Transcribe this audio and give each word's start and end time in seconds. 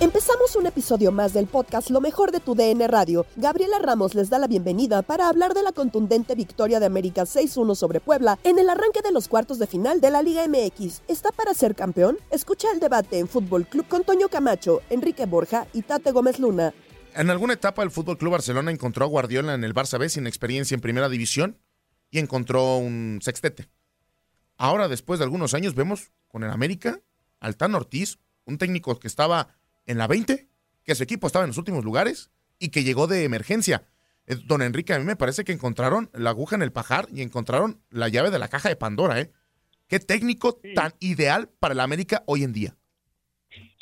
Empezamos 0.00 0.56
un 0.56 0.64
episodio 0.64 1.12
más 1.12 1.34
del 1.34 1.46
podcast 1.46 1.90
Lo 1.90 2.00
mejor 2.00 2.32
de 2.32 2.40
tu 2.40 2.54
DN 2.54 2.88
Radio. 2.88 3.26
Gabriela 3.36 3.78
Ramos 3.78 4.14
les 4.14 4.30
da 4.30 4.38
la 4.38 4.46
bienvenida 4.46 5.02
para 5.02 5.28
hablar 5.28 5.52
de 5.52 5.62
la 5.62 5.72
contundente 5.72 6.34
victoria 6.34 6.80
de 6.80 6.86
América 6.86 7.24
6-1 7.24 7.74
sobre 7.74 8.00
Puebla 8.00 8.38
en 8.42 8.58
el 8.58 8.70
arranque 8.70 9.02
de 9.02 9.12
los 9.12 9.28
cuartos 9.28 9.58
de 9.58 9.66
final 9.66 10.00
de 10.00 10.10
la 10.10 10.22
Liga 10.22 10.48
MX. 10.48 11.02
¿Está 11.06 11.32
para 11.32 11.52
ser 11.52 11.74
campeón? 11.74 12.16
Escucha 12.30 12.68
el 12.72 12.80
debate 12.80 13.18
en 13.18 13.28
Fútbol 13.28 13.66
Club 13.66 13.86
con 13.88 14.02
Toño 14.02 14.30
Camacho, 14.30 14.80
Enrique 14.88 15.26
Borja 15.26 15.66
y 15.74 15.82
Tate 15.82 16.12
Gómez 16.12 16.38
Luna. 16.38 16.72
En 17.14 17.28
alguna 17.28 17.52
etapa 17.52 17.82
el 17.82 17.90
Fútbol 17.90 18.16
Club 18.16 18.32
Barcelona 18.32 18.70
encontró 18.70 19.04
a 19.04 19.08
Guardiola 19.08 19.52
en 19.52 19.64
el 19.64 19.74
Barça 19.74 19.98
B 19.98 20.08
sin 20.08 20.26
experiencia 20.26 20.74
en 20.74 20.80
primera 20.80 21.10
división 21.10 21.58
y 22.10 22.20
encontró 22.20 22.78
un 22.78 23.18
sextete. 23.20 23.68
Ahora, 24.56 24.88
después 24.88 25.18
de 25.18 25.24
algunos 25.24 25.52
años, 25.52 25.74
vemos 25.74 26.10
con 26.26 26.42
el 26.42 26.50
América 26.50 27.02
al 27.38 27.58
Tan 27.58 27.74
Ortiz, 27.74 28.18
un 28.46 28.56
técnico 28.56 28.98
que 28.98 29.06
estaba 29.06 29.59
en 29.90 29.98
la 29.98 30.06
20, 30.06 30.48
que 30.84 30.94
su 30.94 31.02
equipo 31.02 31.26
estaba 31.26 31.44
en 31.44 31.48
los 31.48 31.58
últimos 31.58 31.84
lugares 31.84 32.30
y 32.58 32.68
que 32.68 32.84
llegó 32.84 33.06
de 33.06 33.24
emergencia. 33.24 33.84
Eh, 34.26 34.36
Don 34.46 34.62
Enrique, 34.62 34.94
a 34.94 34.98
mí 34.98 35.04
me 35.04 35.16
parece 35.16 35.44
que 35.44 35.52
encontraron 35.52 36.10
la 36.14 36.30
aguja 36.30 36.56
en 36.56 36.62
el 36.62 36.72
pajar 36.72 37.08
y 37.12 37.22
encontraron 37.22 37.82
la 37.90 38.08
llave 38.08 38.30
de 38.30 38.38
la 38.38 38.48
caja 38.48 38.68
de 38.68 38.76
Pandora, 38.76 39.20
¿eh? 39.20 39.32
Qué 39.88 39.98
técnico 39.98 40.60
tan 40.76 40.94
ideal 41.00 41.50
para 41.58 41.74
el 41.74 41.80
América 41.80 42.22
hoy 42.26 42.44
en 42.44 42.52
día. 42.52 42.76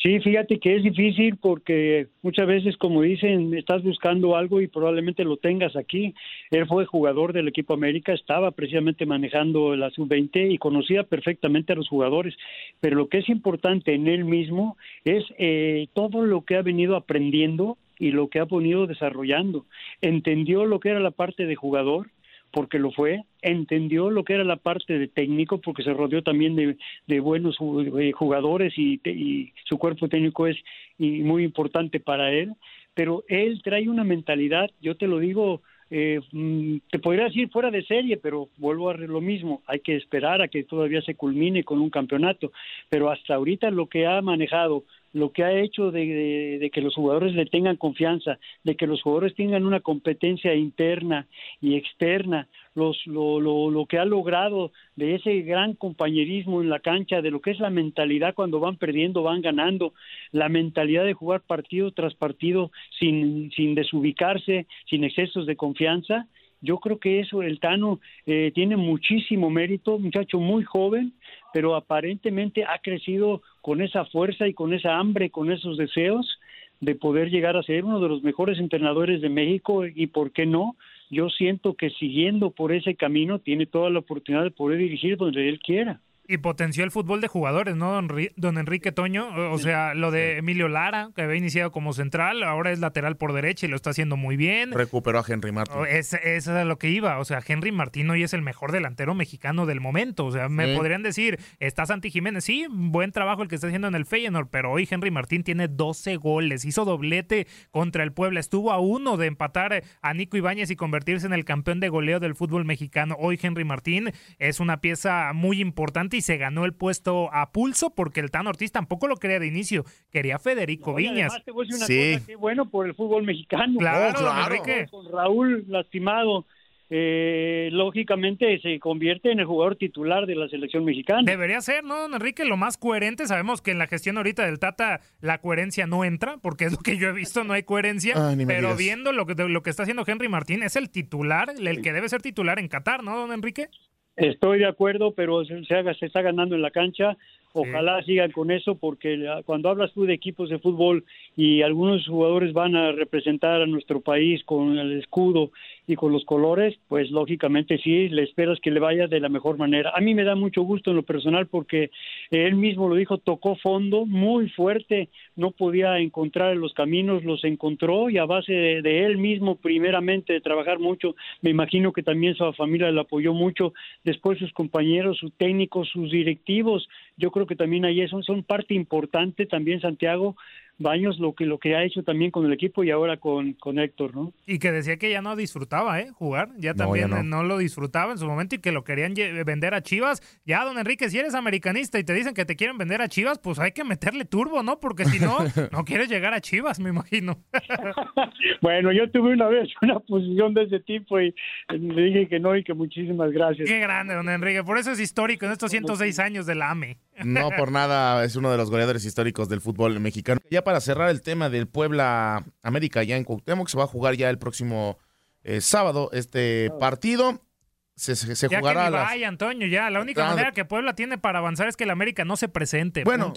Sí, 0.00 0.20
fíjate 0.20 0.60
que 0.60 0.76
es 0.76 0.84
difícil 0.84 1.38
porque 1.38 2.06
muchas 2.22 2.46
veces, 2.46 2.76
como 2.76 3.02
dicen, 3.02 3.52
estás 3.54 3.82
buscando 3.82 4.36
algo 4.36 4.60
y 4.60 4.68
probablemente 4.68 5.24
lo 5.24 5.38
tengas 5.38 5.74
aquí. 5.74 6.14
Él 6.52 6.68
fue 6.68 6.86
jugador 6.86 7.32
del 7.32 7.48
equipo 7.48 7.74
América, 7.74 8.12
estaba 8.12 8.52
precisamente 8.52 9.06
manejando 9.06 9.74
la 9.74 9.90
sub-20 9.90 10.52
y 10.52 10.58
conocía 10.58 11.02
perfectamente 11.02 11.72
a 11.72 11.76
los 11.76 11.88
jugadores. 11.88 12.36
Pero 12.78 12.94
lo 12.94 13.08
que 13.08 13.18
es 13.18 13.28
importante 13.28 13.92
en 13.92 14.06
él 14.06 14.24
mismo 14.24 14.76
es 15.04 15.24
eh, 15.36 15.88
todo 15.94 16.22
lo 16.22 16.44
que 16.44 16.54
ha 16.54 16.62
venido 16.62 16.94
aprendiendo 16.94 17.76
y 17.98 18.12
lo 18.12 18.28
que 18.28 18.38
ha 18.38 18.44
venido 18.44 18.86
desarrollando. 18.86 19.66
Entendió 20.00 20.64
lo 20.64 20.78
que 20.78 20.90
era 20.90 21.00
la 21.00 21.10
parte 21.10 21.44
de 21.44 21.56
jugador, 21.56 22.06
porque 22.50 22.78
lo 22.78 22.90
fue, 22.90 23.24
entendió 23.42 24.10
lo 24.10 24.24
que 24.24 24.34
era 24.34 24.44
la 24.44 24.56
parte 24.56 24.98
de 24.98 25.08
técnico, 25.08 25.58
porque 25.58 25.82
se 25.82 25.92
rodeó 25.92 26.22
también 26.22 26.56
de, 26.56 26.76
de 27.06 27.20
buenos 27.20 27.56
eh, 27.60 28.12
jugadores 28.12 28.72
y, 28.76 29.00
y, 29.04 29.52
su 29.64 29.78
cuerpo 29.78 30.08
técnico 30.08 30.46
es 30.46 30.56
y 30.98 31.22
muy 31.22 31.44
importante 31.44 32.00
para 32.00 32.32
él, 32.32 32.54
pero 32.94 33.24
él 33.28 33.60
trae 33.62 33.88
una 33.88 34.04
mentalidad, 34.04 34.70
yo 34.80 34.96
te 34.96 35.06
lo 35.06 35.18
digo, 35.18 35.62
eh, 35.90 36.20
te 36.90 36.98
podría 36.98 37.24
decir 37.24 37.48
fuera 37.50 37.70
de 37.70 37.84
serie, 37.84 38.16
pero 38.16 38.48
vuelvo 38.56 38.90
a 38.90 38.94
lo 38.94 39.20
mismo, 39.20 39.62
hay 39.66 39.80
que 39.80 39.96
esperar 39.96 40.42
a 40.42 40.48
que 40.48 40.64
todavía 40.64 41.00
se 41.02 41.14
culmine 41.14 41.64
con 41.64 41.80
un 41.80 41.90
campeonato, 41.90 42.52
pero 42.88 43.10
hasta 43.10 43.34
ahorita 43.34 43.70
lo 43.70 43.86
que 43.86 44.06
ha 44.06 44.20
manejado 44.20 44.84
lo 45.12 45.32
que 45.32 45.44
ha 45.44 45.52
hecho 45.52 45.90
de, 45.90 46.58
de, 46.60 46.70
que 46.70 46.80
los 46.80 46.94
jugadores 46.94 47.34
le 47.34 47.46
tengan 47.46 47.76
confianza, 47.76 48.38
de 48.64 48.76
que 48.76 48.86
los 48.86 49.02
jugadores 49.02 49.34
tengan 49.34 49.64
una 49.64 49.80
competencia 49.80 50.54
interna 50.54 51.26
y 51.60 51.76
externa, 51.76 52.48
los, 52.74 53.06
lo, 53.06 53.40
lo, 53.40 53.70
lo, 53.70 53.86
que 53.86 53.98
ha 53.98 54.04
logrado 54.04 54.70
de 54.96 55.16
ese 55.16 55.40
gran 55.40 55.74
compañerismo 55.74 56.62
en 56.62 56.68
la 56.68 56.80
cancha, 56.80 57.22
de 57.22 57.30
lo 57.30 57.40
que 57.40 57.50
es 57.50 57.58
la 57.58 57.70
mentalidad 57.70 58.34
cuando 58.34 58.60
van 58.60 58.76
perdiendo, 58.76 59.22
van 59.22 59.40
ganando, 59.40 59.94
la 60.30 60.48
mentalidad 60.48 61.04
de 61.04 61.14
jugar 61.14 61.40
partido 61.40 61.90
tras 61.92 62.14
partido 62.14 62.70
sin, 62.98 63.50
sin 63.52 63.74
desubicarse, 63.74 64.66
sin 64.88 65.04
excesos 65.04 65.46
de 65.46 65.56
confianza. 65.56 66.26
Yo 66.60 66.78
creo 66.78 66.98
que 66.98 67.20
eso, 67.20 67.42
el 67.42 67.60
Tano 67.60 68.00
eh, 68.26 68.50
tiene 68.54 68.76
muchísimo 68.76 69.48
mérito, 69.50 69.98
muchacho 69.98 70.40
muy 70.40 70.64
joven, 70.64 71.12
pero 71.52 71.76
aparentemente 71.76 72.64
ha 72.64 72.78
crecido 72.78 73.42
con 73.60 73.80
esa 73.80 74.04
fuerza 74.06 74.48
y 74.48 74.54
con 74.54 74.74
esa 74.74 74.98
hambre, 74.98 75.30
con 75.30 75.52
esos 75.52 75.76
deseos 75.76 76.38
de 76.80 76.94
poder 76.94 77.30
llegar 77.30 77.56
a 77.56 77.62
ser 77.62 77.84
uno 77.84 78.00
de 78.00 78.08
los 78.08 78.22
mejores 78.22 78.58
entrenadores 78.58 79.20
de 79.20 79.28
México 79.28 79.84
y, 79.86 80.06
¿por 80.08 80.32
qué 80.32 80.46
no? 80.46 80.76
Yo 81.10 81.28
siento 81.28 81.74
que 81.74 81.90
siguiendo 81.90 82.50
por 82.50 82.72
ese 82.72 82.94
camino 82.94 83.38
tiene 83.38 83.66
toda 83.66 83.90
la 83.90 84.00
oportunidad 84.00 84.44
de 84.44 84.50
poder 84.50 84.78
dirigir 84.78 85.16
donde 85.16 85.48
él 85.48 85.58
quiera 85.58 86.00
y 86.28 86.36
potenció 86.38 86.84
el 86.84 86.90
fútbol 86.90 87.22
de 87.22 87.26
jugadores, 87.26 87.74
¿no, 87.74 87.90
don, 87.90 88.08
don 88.36 88.58
Enrique 88.58 88.92
Toño? 88.92 89.28
O 89.50 89.58
sea, 89.58 89.94
lo 89.94 90.10
de 90.10 90.36
Emilio 90.36 90.68
Lara, 90.68 91.10
que 91.16 91.22
había 91.22 91.36
iniciado 91.36 91.72
como 91.72 91.94
central, 91.94 92.42
ahora 92.42 92.70
es 92.70 92.80
lateral 92.80 93.16
por 93.16 93.32
derecha 93.32 93.64
y 93.64 93.70
lo 93.70 93.76
está 93.76 93.90
haciendo 93.90 94.18
muy 94.18 94.36
bien. 94.36 94.72
Recuperó 94.72 95.20
a 95.20 95.24
Henry 95.26 95.52
Martín. 95.52 95.78
Eso 95.88 96.18
es 96.22 96.46
a 96.46 96.66
lo 96.66 96.78
que 96.78 96.90
iba. 96.90 97.18
O 97.18 97.24
sea, 97.24 97.40
Henry 97.44 97.72
Martín 97.72 98.10
hoy 98.10 98.22
es 98.22 98.34
el 98.34 98.42
mejor 98.42 98.72
delantero 98.72 99.14
mexicano 99.14 99.64
del 99.64 99.80
momento. 99.80 100.26
O 100.26 100.30
sea, 100.30 100.50
me 100.50 100.76
podrían 100.76 101.02
decir, 101.02 101.40
está 101.60 101.86
Santi 101.86 102.10
Jiménez, 102.10 102.44
sí, 102.44 102.66
buen 102.68 103.10
trabajo 103.10 103.42
el 103.42 103.48
que 103.48 103.54
está 103.54 103.68
haciendo 103.68 103.88
en 103.88 103.94
el 103.94 104.04
Feyenoord, 104.04 104.48
pero 104.50 104.70
hoy 104.70 104.86
Henry 104.88 105.10
Martín 105.10 105.44
tiene 105.44 105.66
12 105.66 106.16
goles, 106.16 106.66
hizo 106.66 106.84
doblete 106.84 107.46
contra 107.70 108.04
el 108.04 108.12
Puebla, 108.12 108.38
estuvo 108.38 108.70
a 108.72 108.78
uno 108.78 109.16
de 109.16 109.28
empatar 109.28 109.82
a 110.02 110.14
Nico 110.14 110.36
Ibáñez 110.36 110.70
y 110.70 110.76
convertirse 110.76 111.26
en 111.26 111.32
el 111.32 111.46
campeón 111.46 111.80
de 111.80 111.88
goleo 111.88 112.20
del 112.20 112.34
fútbol 112.34 112.66
mexicano. 112.66 113.16
Hoy 113.18 113.38
Henry 113.40 113.64
Martín 113.64 114.12
es 114.38 114.60
una 114.60 114.82
pieza 114.82 115.32
muy 115.32 115.62
importante 115.62 116.17
y 116.18 116.20
se 116.20 116.36
ganó 116.36 116.64
el 116.64 116.74
puesto 116.74 117.32
a 117.32 117.52
pulso 117.52 117.94
porque 117.94 118.20
el 118.20 118.30
Tan 118.30 118.46
Ortiz 118.46 118.72
tampoco 118.72 119.08
lo 119.08 119.16
quería 119.16 119.38
de 119.38 119.46
inicio, 119.46 119.84
quería 120.10 120.38
Federico 120.38 120.94
Viñas. 120.94 121.32
sí. 121.86 122.18
qué 122.26 122.36
bueno 122.36 122.68
por 122.68 122.86
el 122.86 122.94
fútbol 122.94 123.22
mexicano. 123.24 123.78
Claro, 123.78 124.18
claro. 124.18 124.56
Con 124.90 125.10
Raúl 125.10 125.64
lastimado 125.68 126.44
eh, 126.90 127.68
lógicamente 127.70 128.58
se 128.60 128.78
convierte 128.80 129.30
en 129.30 129.40
el 129.40 129.44
jugador 129.44 129.76
titular 129.76 130.26
de 130.26 130.34
la 130.34 130.48
selección 130.48 130.86
mexicana. 130.86 131.22
Debería 131.22 131.60
ser, 131.60 131.84
¿no, 131.84 131.98
don 131.98 132.14
Enrique? 132.14 132.46
Lo 132.46 132.56
más 132.56 132.78
coherente. 132.78 133.26
Sabemos 133.26 133.60
que 133.60 133.72
en 133.72 133.78
la 133.78 133.86
gestión 133.86 134.16
ahorita 134.16 134.46
del 134.46 134.58
Tata 134.58 135.00
la 135.20 135.38
coherencia 135.38 135.86
no 135.86 136.04
entra, 136.04 136.38
porque 136.38 136.64
es 136.64 136.72
lo 136.72 136.78
que 136.78 136.96
yo 136.96 137.08
he 137.08 137.12
visto, 137.12 137.44
no 137.44 137.52
hay 137.52 137.62
coherencia. 137.62 138.14
pero 138.46 138.74
viendo 138.74 139.12
lo 139.12 139.26
que, 139.26 139.34
lo 139.34 139.62
que 139.62 139.70
está 139.70 139.82
haciendo 139.82 140.04
Henry 140.06 140.28
Martín, 140.28 140.62
es 140.62 140.76
el 140.76 140.88
titular, 140.88 141.52
el 141.58 141.82
que 141.82 141.92
debe 141.92 142.08
ser 142.08 142.22
titular 142.22 142.58
en 142.58 142.68
Qatar, 142.68 143.04
¿no, 143.04 143.18
don 143.18 143.32
Enrique? 143.32 143.68
Estoy 144.18 144.58
de 144.58 144.66
acuerdo, 144.66 145.12
pero 145.12 145.44
se, 145.44 145.54
está 146.00 146.22
ganando 146.22 146.56
en 146.56 146.62
la 146.62 146.72
cancha. 146.72 147.16
Ojalá 147.52 148.02
sigan 148.02 148.30
con 148.30 148.50
eso, 148.50 148.74
porque 148.76 149.26
cuando 149.46 149.70
hablas 149.70 149.92
tú 149.92 150.04
de 150.04 150.14
equipos 150.14 150.50
de 150.50 150.58
fútbol 150.58 151.04
y 151.36 151.62
algunos 151.62 152.06
jugadores 152.06 152.52
van 152.52 152.76
a 152.76 152.92
representar 152.92 153.62
a 153.62 153.66
nuestro 153.66 154.00
país 154.00 154.44
con 154.44 154.78
el 154.78 154.98
escudo 154.98 155.50
y 155.86 155.96
con 155.96 156.12
los 156.12 156.24
colores, 156.24 156.78
pues 156.88 157.10
lógicamente 157.10 157.78
sí, 157.78 158.10
le 158.10 158.22
esperas 158.22 158.60
que 158.60 158.70
le 158.70 158.80
vaya 158.80 159.06
de 159.06 159.20
la 159.20 159.30
mejor 159.30 159.56
manera. 159.56 159.92
A 159.94 160.00
mí 160.00 160.14
me 160.14 160.24
da 160.24 160.34
mucho 160.34 160.62
gusto 160.62 160.90
en 160.90 160.96
lo 160.96 161.02
personal 161.02 161.46
porque 161.46 161.90
él 162.30 162.54
mismo 162.54 162.88
lo 162.88 162.94
dijo, 162.94 163.18
tocó 163.18 163.56
fondo 163.56 164.04
muy 164.04 164.50
fuerte, 164.50 165.08
no 165.34 165.50
podía 165.50 165.98
encontrar 165.98 166.56
los 166.56 166.74
caminos, 166.74 167.24
los 167.24 167.42
encontró 167.44 168.10
y 168.10 168.18
a 168.18 168.26
base 168.26 168.52
de, 168.52 169.04
él 169.06 169.16
mismo 169.16 169.56
primeramente 169.56 170.34
de 170.34 170.40
trabajar 170.40 170.78
mucho, 170.78 171.16
me 171.40 171.50
imagino 171.50 171.92
que 171.92 172.02
también 172.02 172.34
su 172.34 172.52
familia 172.52 172.90
le 172.90 173.00
apoyó 173.00 173.32
mucho, 173.32 173.72
después 174.04 174.38
sus 174.38 174.52
compañeros, 174.52 175.18
sus 175.18 175.32
técnicos, 175.34 175.88
sus 175.88 176.10
directivos, 176.10 176.88
yo 177.18 177.30
creo 177.30 177.46
que 177.46 177.56
también 177.56 177.84
ahí 177.84 178.06
son, 178.08 178.22
son 178.22 178.44
parte 178.44 178.74
importante 178.74 179.44
también 179.44 179.80
Santiago 179.80 180.36
Baños 180.78 181.18
lo 181.18 181.34
que 181.34 181.44
lo 181.44 181.58
que 181.58 181.74
ha 181.74 181.84
hecho 181.84 182.02
también 182.02 182.30
con 182.30 182.46
el 182.46 182.52
equipo 182.52 182.84
y 182.84 182.90
ahora 182.90 183.16
con, 183.16 183.54
con 183.54 183.78
Héctor, 183.78 184.14
¿no? 184.14 184.32
Y 184.46 184.58
que 184.58 184.70
decía 184.70 184.96
que 184.96 185.10
ya 185.10 185.22
no 185.22 185.34
disfrutaba, 185.36 186.00
¿eh? 186.00 186.10
Jugar, 186.12 186.50
ya 186.56 186.74
también 186.74 187.10
no. 187.28 187.42
lo 187.42 187.58
disfrutaba 187.58 188.12
en 188.12 188.18
su 188.18 188.26
momento 188.26 188.54
y 188.54 188.58
que 188.58 188.72
lo 188.72 188.84
querían 188.84 189.14
vender 189.44 189.74
a 189.74 189.82
Chivas. 189.82 190.22
Ya, 190.44 190.64
don 190.64 190.78
Enrique, 190.78 191.10
si 191.10 191.18
eres 191.18 191.34
americanista 191.34 191.98
y 191.98 192.04
te 192.04 192.14
dicen 192.14 192.34
que 192.34 192.44
te 192.44 192.56
quieren 192.56 192.78
vender 192.78 193.02
a 193.02 193.08
Chivas, 193.08 193.38
pues 193.38 193.58
hay 193.58 193.72
que 193.72 193.84
meterle 193.84 194.24
turbo, 194.24 194.62
¿no? 194.62 194.78
Porque 194.78 195.04
si 195.04 195.18
no, 195.18 195.38
no 195.72 195.84
quieres 195.84 196.08
llegar 196.08 196.34
a 196.34 196.40
Chivas, 196.40 196.80
me 196.80 196.90
imagino. 196.90 197.38
bueno, 198.62 198.92
yo 198.92 199.10
tuve 199.10 199.32
una 199.32 199.48
vez 199.48 199.68
una 199.82 199.98
posición 200.00 200.54
de 200.54 200.64
ese 200.64 200.80
tipo 200.80 201.20
y 201.20 201.34
le 201.70 202.02
dije 202.02 202.28
que 202.28 202.40
no 202.40 202.56
y 202.56 202.64
que 202.64 202.74
muchísimas 202.74 203.32
gracias. 203.32 203.68
Qué 203.68 203.80
grande, 203.80 204.14
don 204.14 204.28
Enrique, 204.28 204.62
por 204.62 204.78
eso 204.78 204.92
es 204.92 205.00
histórico 205.00 205.46
en 205.46 205.52
estos 205.52 205.70
106 205.70 206.18
años 206.18 206.46
de 206.46 206.54
la 206.54 206.70
AME. 206.70 206.98
No 207.24 207.50
por 207.50 207.72
nada 207.72 208.24
es 208.24 208.36
uno 208.36 208.50
de 208.50 208.56
los 208.56 208.70
goleadores 208.70 209.04
históricos 209.04 209.48
del 209.48 209.60
fútbol 209.60 209.98
mexicano. 209.98 210.40
Ya 210.50 210.62
para 210.68 210.82
cerrar 210.82 211.08
el 211.08 211.22
tema 211.22 211.48
del 211.48 211.66
Puebla 211.66 212.44
América 212.62 213.02
ya 213.02 213.16
en 213.16 213.24
Cuauhtémoc, 213.24 213.68
se 213.68 213.78
va 213.78 213.84
a 213.84 213.86
jugar 213.86 214.16
ya 214.16 214.28
el 214.28 214.36
próximo 214.36 214.98
eh, 215.42 215.62
sábado 215.62 216.10
este 216.12 216.70
partido. 216.78 217.40
Se, 217.96 218.14
se, 218.16 218.48
ya 218.50 218.58
jugará 218.58 218.84
que 218.84 218.90
vaya, 218.90 219.28
Antonio, 219.28 219.66
ya. 219.66 219.88
La 219.88 220.02
única 220.02 220.26
manera 220.26 220.52
que 220.52 220.66
Puebla 220.66 220.94
tiene 220.94 221.16
para 221.16 221.38
avanzar 221.38 221.68
es 221.68 221.76
que 221.78 221.84
el 221.84 221.90
América 221.90 222.26
no 222.26 222.36
se 222.36 222.50
presente. 222.50 223.02
Bueno, 223.02 223.32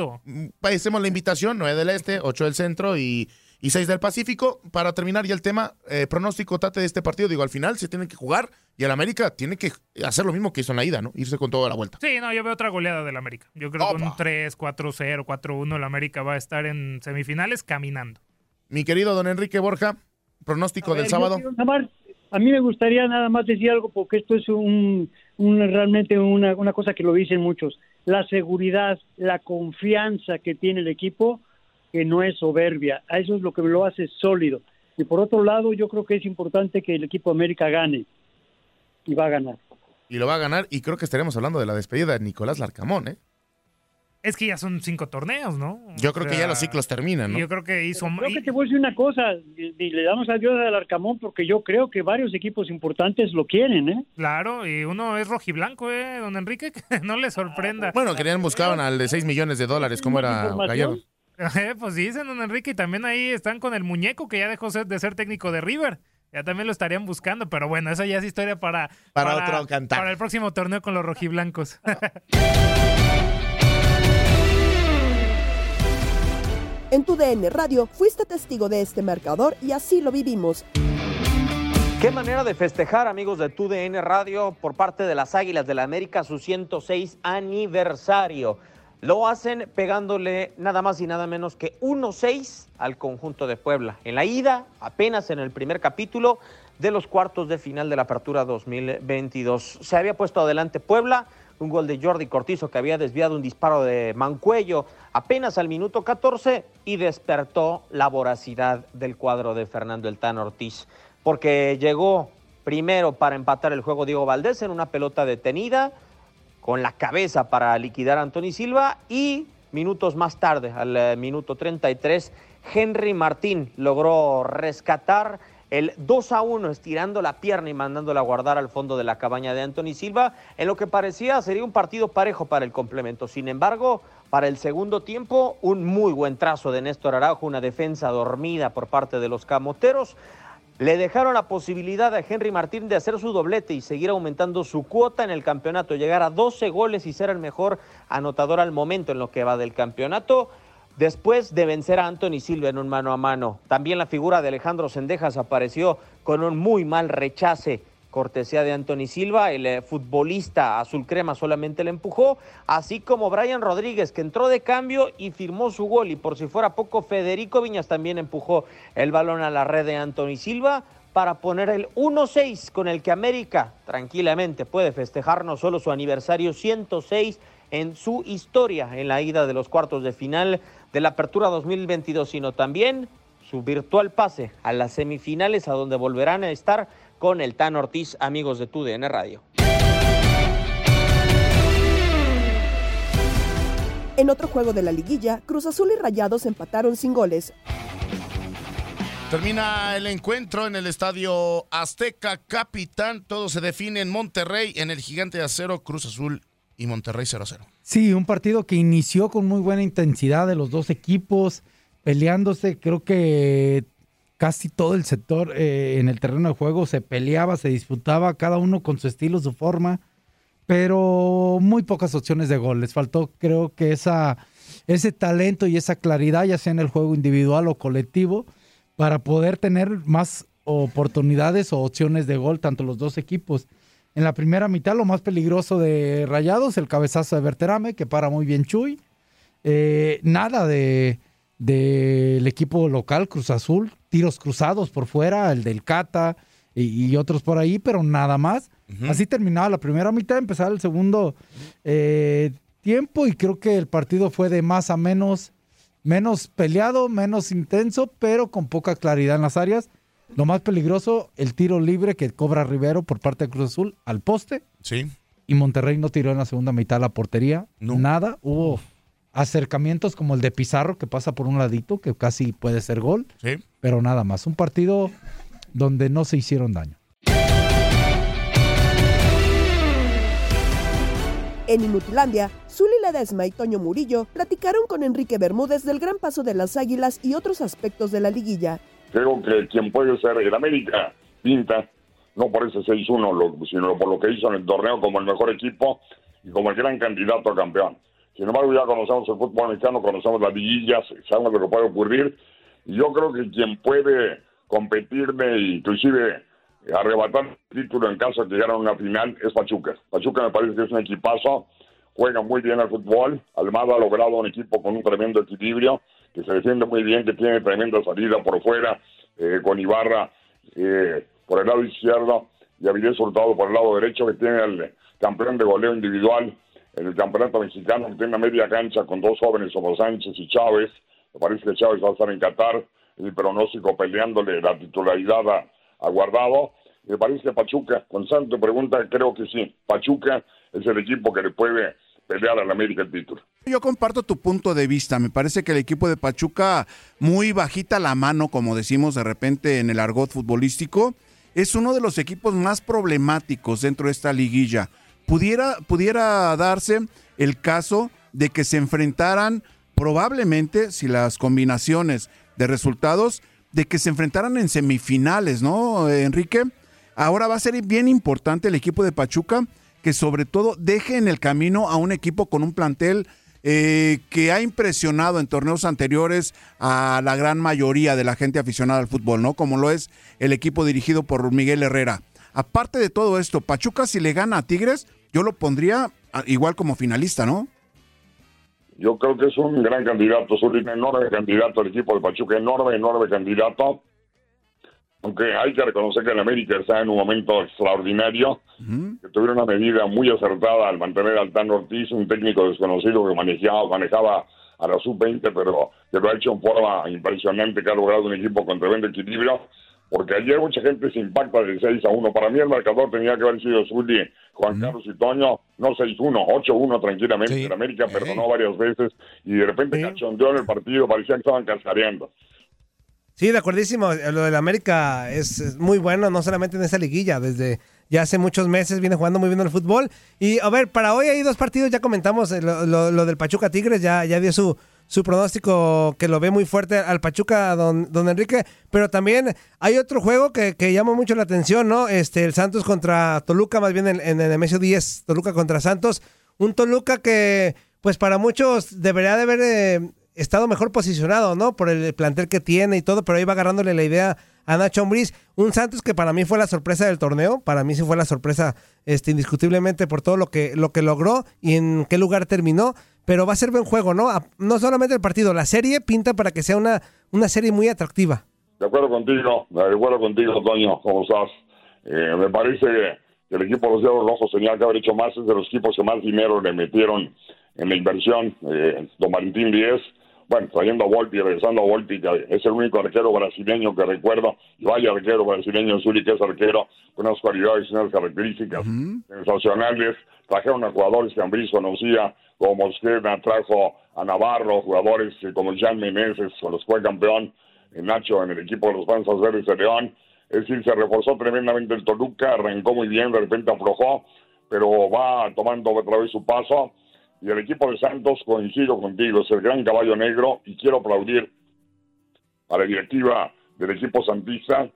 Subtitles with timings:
[0.62, 3.30] hacemos mm, la invitación, 9 del Este, 8 del Centro y
[3.62, 4.60] y 6 del Pacífico.
[4.72, 7.30] Para terminar ya el tema, eh, pronóstico tate de este partido.
[7.30, 9.72] Digo, al final se tienen que jugar y el América tiene que
[10.04, 11.12] hacer lo mismo que hizo en la ida, ¿no?
[11.16, 12.00] Irse con toda la vuelta.
[12.02, 13.48] Sí, no, yo veo otra goleada del América.
[13.54, 17.63] Yo creo que con un 3, 4-0, 4-1 el América va a estar en semifinales
[17.63, 18.19] caminando.
[18.69, 19.98] Mi querido don Enrique Borja,
[20.44, 21.38] pronóstico del sábado.
[22.31, 26.74] a mí me gustaría nada más decir algo porque esto es un, realmente una, una
[26.74, 27.78] cosa que lo dicen muchos.
[28.06, 31.42] La seguridad, la confianza que tiene el equipo
[31.92, 33.04] que no es soberbia.
[33.10, 34.62] A eso es lo que lo hace sólido.
[34.98, 38.06] Y por otro lado, yo creo que es importante que el equipo América gane.
[39.06, 39.56] Y va a ganar.
[40.10, 40.68] Y lo va a ganar.
[40.70, 43.18] Y creo que estaremos hablando de la despedida de Nicolás Larcamón, ¿eh?
[44.24, 45.80] Es que ya son cinco torneos, ¿no?
[45.98, 47.40] Yo creo que ya los ciclos terminan, ¿no?
[47.40, 48.08] Yo creo que hizo...
[48.20, 51.48] Creo que te voy a decir una cosa, y, le damos adiós al Arcamón porque
[51.48, 54.06] yo creo que varios equipos importantes lo quieren, ¿eh?
[54.16, 56.20] Claro, y uno es rojiblanco, ¿eh?
[56.20, 57.92] Don Enrique, que no le sorprenda.
[57.96, 61.00] Bueno, querían buscar al de 6 millones de dólares, como era Gallardo.
[61.80, 65.00] pues dicen, don Enrique, y también ahí están con el muñeco que ya dejó de
[65.00, 66.00] ser técnico de River.
[66.33, 70.00] Ya también lo estarían buscando, pero bueno, esa ya es historia para, para, otro cantar.
[70.00, 71.81] Para el próximo torneo con los rojiblancos.
[76.92, 80.63] en tu DN Radio fuiste testigo de este marcador y así lo vivimos.
[82.01, 85.75] Qué manera de festejar, amigos de tu DN Radio, por parte de las Águilas de
[85.75, 88.57] la América, su 106 aniversario.
[89.01, 93.98] Lo hacen pegándole nada más y nada menos que 1-6 al conjunto de Puebla.
[94.03, 96.38] En la ida, apenas en el primer capítulo
[96.77, 99.80] de los cuartos de final de la Apertura 2022.
[99.81, 101.25] Se había puesto adelante Puebla,
[101.57, 106.03] un gol de Jordi Cortizo que había desviado un disparo de Mancuello apenas al minuto
[106.03, 110.88] 14 y despertó la voracidad del cuadro de Fernando El Ortiz,
[111.24, 112.29] porque llegó
[112.63, 115.91] primero para empatar el juego Diego Valdés en una pelota detenida
[116.62, 121.56] con la cabeza para liquidar a Anthony Silva y minutos más tarde, al eh, minuto
[121.56, 122.32] 33,
[122.74, 125.39] Henry Martín logró rescatar
[125.72, 129.18] el 2 a 1 estirando la pierna y mandándola a guardar al fondo de la
[129.18, 133.30] cabaña de Anthony Silva, en lo que parecía sería un partido parejo para el complemento.
[133.30, 138.10] Sin embargo, para el segundo tiempo, un muy buen trazo de Néstor Araujo, una defensa
[138.10, 140.18] dormida por parte de los camoteros
[140.82, 144.82] le dejaron la posibilidad a Henry Martín de hacer su doblete y seguir aumentando su
[144.82, 147.78] cuota en el campeonato, llegar a 12 goles y ser el mejor
[148.10, 150.50] anotador al momento en lo que va del campeonato.
[150.98, 154.48] Después de vencer a Anthony Silva en un mano a mano, también la figura de
[154.48, 160.80] Alejandro Sendejas apareció con un muy mal rechace cortesía de Anthony Silva, el eh, futbolista
[160.80, 162.38] azul crema solamente le empujó,
[162.68, 166.48] así como Brian Rodríguez, que entró de cambio y firmó su gol, y por si
[166.48, 171.36] fuera poco, Federico Viñas también empujó el balón a la red de Anthony Silva para
[171.36, 177.39] poner el 1-6 con el que América tranquilamente puede festejar no solo su aniversario 106
[177.72, 180.62] en su historia en la ida de los cuartos de final
[180.94, 183.10] de la Apertura 2022, sino también
[183.50, 186.88] su virtual pase a las semifinales a donde volverán a estar
[187.22, 189.44] con el Tan Ortiz, amigos de TUDN Radio.
[194.18, 197.54] En otro juego de la liguilla, Cruz Azul y Rayados empataron sin goles.
[199.30, 203.24] Termina el encuentro en el estadio Azteca Capitán.
[203.24, 206.42] Todo se define en Monterrey, en el Gigante de Acero, Cruz Azul
[206.75, 207.60] y Monterrey 0-0.
[207.84, 211.62] Sí, un partido que inició con muy buena intensidad de los dos equipos,
[212.04, 212.80] peleándose.
[212.80, 213.86] Creo que
[214.41, 218.57] casi todo el sector eh, en el terreno de juego se peleaba, se disputaba, cada
[218.57, 220.00] uno con su estilo, su forma,
[220.65, 222.81] pero muy pocas opciones de gol.
[222.81, 224.39] Les faltó, creo que esa,
[224.88, 228.48] ese talento y esa claridad, ya sea en el juego individual o colectivo
[228.95, 233.67] para poder tener más oportunidades o opciones de gol, tanto los dos equipos.
[234.15, 238.31] En la primera mitad, lo más peligroso de Rayados, el cabezazo de Berterame, que para
[238.31, 239.00] muy bien Chuy.
[239.63, 241.19] Eh, nada de
[241.60, 246.36] del equipo local, Cruz Azul, tiros cruzados por fuera, el del Cata
[246.75, 248.70] y, otros por ahí, pero nada más.
[249.10, 251.34] Así terminaba la primera mitad, empezaba el segundo
[251.86, 252.51] eh,
[252.82, 255.53] tiempo y creo que el partido fue de más a menos
[256.03, 259.89] menos peleado, menos intenso, pero con poca claridad en las áreas.
[260.36, 264.20] Lo más peligroso, el tiro libre que cobra Rivero por parte de Cruz Azul al
[264.20, 264.63] poste.
[264.82, 265.10] Sí.
[265.48, 267.68] Y Monterrey no tiró en la segunda mitad la portería.
[267.80, 268.39] Nada.
[268.41, 268.80] Hubo
[269.34, 273.28] acercamientos como el de Pizarro que pasa por un ladito, que casi puede ser gol.
[273.38, 273.56] Sí.
[273.80, 274.48] Pero nada más.
[274.48, 275.10] Un partido
[275.74, 276.98] donde no se hicieron daño.
[281.68, 286.54] En Inutilandia, Zuli Ledesma y Toño Murillo platicaron con Enrique Bermúdez del gran paso de
[286.54, 288.80] las Águilas y otros aspectos de la liguilla.
[289.14, 291.90] Creo que quien puede ser el América pinta,
[292.36, 295.50] no por ese 6-1, sino por lo que hizo en el torneo como el mejor
[295.50, 296.02] equipo
[296.44, 297.98] y como el gran candidato a campeón.
[298.36, 302.38] Sin embargo, ya conocemos el fútbol mexicano, conocemos las liguillas, sabemos lo que puede ocurrir.
[302.86, 306.44] Y yo creo que quien puede competirme e inclusive
[306.94, 309.96] arrebatar el título en caso de que llegara a una final es Pachuca.
[310.10, 311.68] Pachuca me parece que es un equipazo
[312.14, 313.42] juega muy bien al fútbol.
[313.56, 316.02] Almada ha logrado un equipo con un tremendo equilibrio,
[316.34, 319.00] que se defiende muy bien, que tiene tremenda salida por fuera,
[319.38, 320.32] eh, con Ibarra
[320.76, 322.48] eh, por el lado izquierdo
[322.80, 326.54] y Avilés Hurtado por el lado derecho, que tiene el campeón de goleo individual
[326.95, 330.48] en el campeonato mexicano, que tiene una media cancha con dos jóvenes como Sánchez y
[330.48, 330.91] Chávez.
[331.33, 332.86] Me parece que Chávez va a estar en Qatar,
[333.17, 335.65] el pronóstico peleándole la titularidad a,
[336.00, 336.74] a Guardado.
[337.05, 339.75] Me parece Pachuca, con Santo pregunta, creo que sí.
[339.86, 340.43] Pachuca
[340.74, 341.95] es el equipo que le puede
[342.27, 343.41] pelear al América el título.
[343.65, 345.19] Yo comparto tu punto de vista.
[345.19, 346.88] Me parece que el equipo de Pachuca,
[347.19, 351.13] muy bajita la mano, como decimos de repente en el argot futbolístico,
[351.55, 354.89] es uno de los equipos más problemáticos dentro de esta liguilla.
[355.32, 357.00] Pudiera, pudiera darse
[357.38, 359.64] el caso de que se enfrentaran
[359.96, 366.64] probablemente, si las combinaciones de resultados, de que se enfrentaran en semifinales, ¿no, Enrique?
[367.16, 369.66] Ahora va a ser bien importante el equipo de Pachuca
[370.04, 373.26] que sobre todo deje en el camino a un equipo con un plantel
[373.64, 379.00] eh, que ha impresionado en torneos anteriores a la gran mayoría de la gente aficionada
[379.00, 379.54] al fútbol, ¿no?
[379.54, 380.10] Como lo es
[380.40, 382.22] el equipo dirigido por Miguel Herrera.
[382.53, 386.08] Aparte de todo esto, Pachuca si le gana a Tigres, yo lo pondría
[386.46, 387.67] igual como finalista, ¿no?
[388.98, 392.58] Yo creo que es un gran candidato, es un enorme candidato el equipo de Pachuca,
[392.58, 394.03] enorme, enorme candidato.
[395.24, 398.62] Aunque hay que reconocer que el América está en un momento extraordinario,
[399.22, 403.36] que tuvieron una medida muy acertada al mantener al Tano Ortiz, un técnico desconocido que
[403.36, 404.46] manejaba, manejaba
[404.79, 408.34] a la sub-20, pero que lo ha hecho en forma impresionante, que ha logrado un
[408.34, 409.62] equipo con tremendo equilibrio,
[410.12, 412.34] porque ayer mucha gente se impacta de 6 a 1.
[412.34, 416.18] Para mí el marcador tenía que haber sido Zuli, Juan Carlos y Toño, no 6-1,
[416.18, 417.63] 8-1 tranquilamente.
[417.63, 419.13] El América perdonó varias veces
[419.46, 422.30] y de repente cachondeó en el partido, parecía que estaban cascareando.
[423.36, 424.10] Sí, de acuerdísimo.
[424.34, 428.68] Lo del América es, muy bueno, no solamente en esa liguilla, desde ya hace muchos
[428.68, 430.10] meses viene jugando muy bien el fútbol.
[430.39, 434.01] Y a ver, para hoy hay dos partidos, ya comentamos eh, lo, del Pachuca Tigres,
[434.01, 434.77] ya, ya dio su,
[435.12, 439.98] su pronóstico que lo ve muy fuerte al Pachuca, don, don Enrique, pero también hay
[439.98, 442.08] otro juego que, llama mucho la atención, ¿no?
[442.08, 446.22] Este, el Santos contra Toluca, más bien en, en el Nemesio 10, Toluca contra Santos.
[446.58, 451.75] Un Toluca que, pues para muchos debería de haber eh, estado mejor posicionado, ¿no?
[451.75, 455.01] Por el plantel que tiene y todo, pero ahí va agarrándole la idea a Nacho
[455.01, 455.34] Ambriz.
[455.56, 458.25] Un Santos que para mí fue la sorpresa del torneo, para mí sí fue la
[458.25, 458.75] sorpresa
[459.06, 463.46] este, indiscutiblemente por todo lo que, lo que logró y en qué lugar terminó, pero
[463.46, 464.30] va a ser buen juego, ¿no?
[464.58, 467.01] No solamente el partido, la serie pinta para que sea una,
[467.32, 468.46] una serie muy atractiva.
[468.80, 471.50] De acuerdo contigo, de acuerdo contigo, Toño, ¿cómo estás?
[472.06, 472.86] Eh, me parece
[473.50, 475.68] que el equipo de los Diablos Rojos tenía que haber hecho más, es de los
[475.68, 477.34] equipos que más dinero le metieron
[477.75, 478.56] en la inversión.
[478.63, 480.01] Eh, Don Valentín 10
[480.51, 484.58] bueno, trayendo a Volpi, regresando a Volpi, que es el único arquero brasileño que recuerdo,
[484.80, 488.86] y vaya arquero brasileño Zuli, que es arquero, con unas cualidades y unas características
[489.30, 490.18] sensacionales.
[490.50, 495.98] Trajeron a jugadores que Ambris conocía, como Mosquera, trajo a Navarro, jugadores eh, como Jean
[495.98, 497.51] Meneses, con los fue campeón,
[497.94, 500.15] Nacho en el equipo de los Panzas Verdes de León.
[500.48, 504.25] Es decir, se reforzó tremendamente el Toluca, arrancó muy bien, de repente aflojó,
[504.70, 506.91] pero va tomando otra vez su paso.
[507.41, 511.51] Y el equipo de Santos, coincido contigo, es el gran caballo negro y quiero aplaudir
[512.70, 514.88] a la directiva del equipo santista,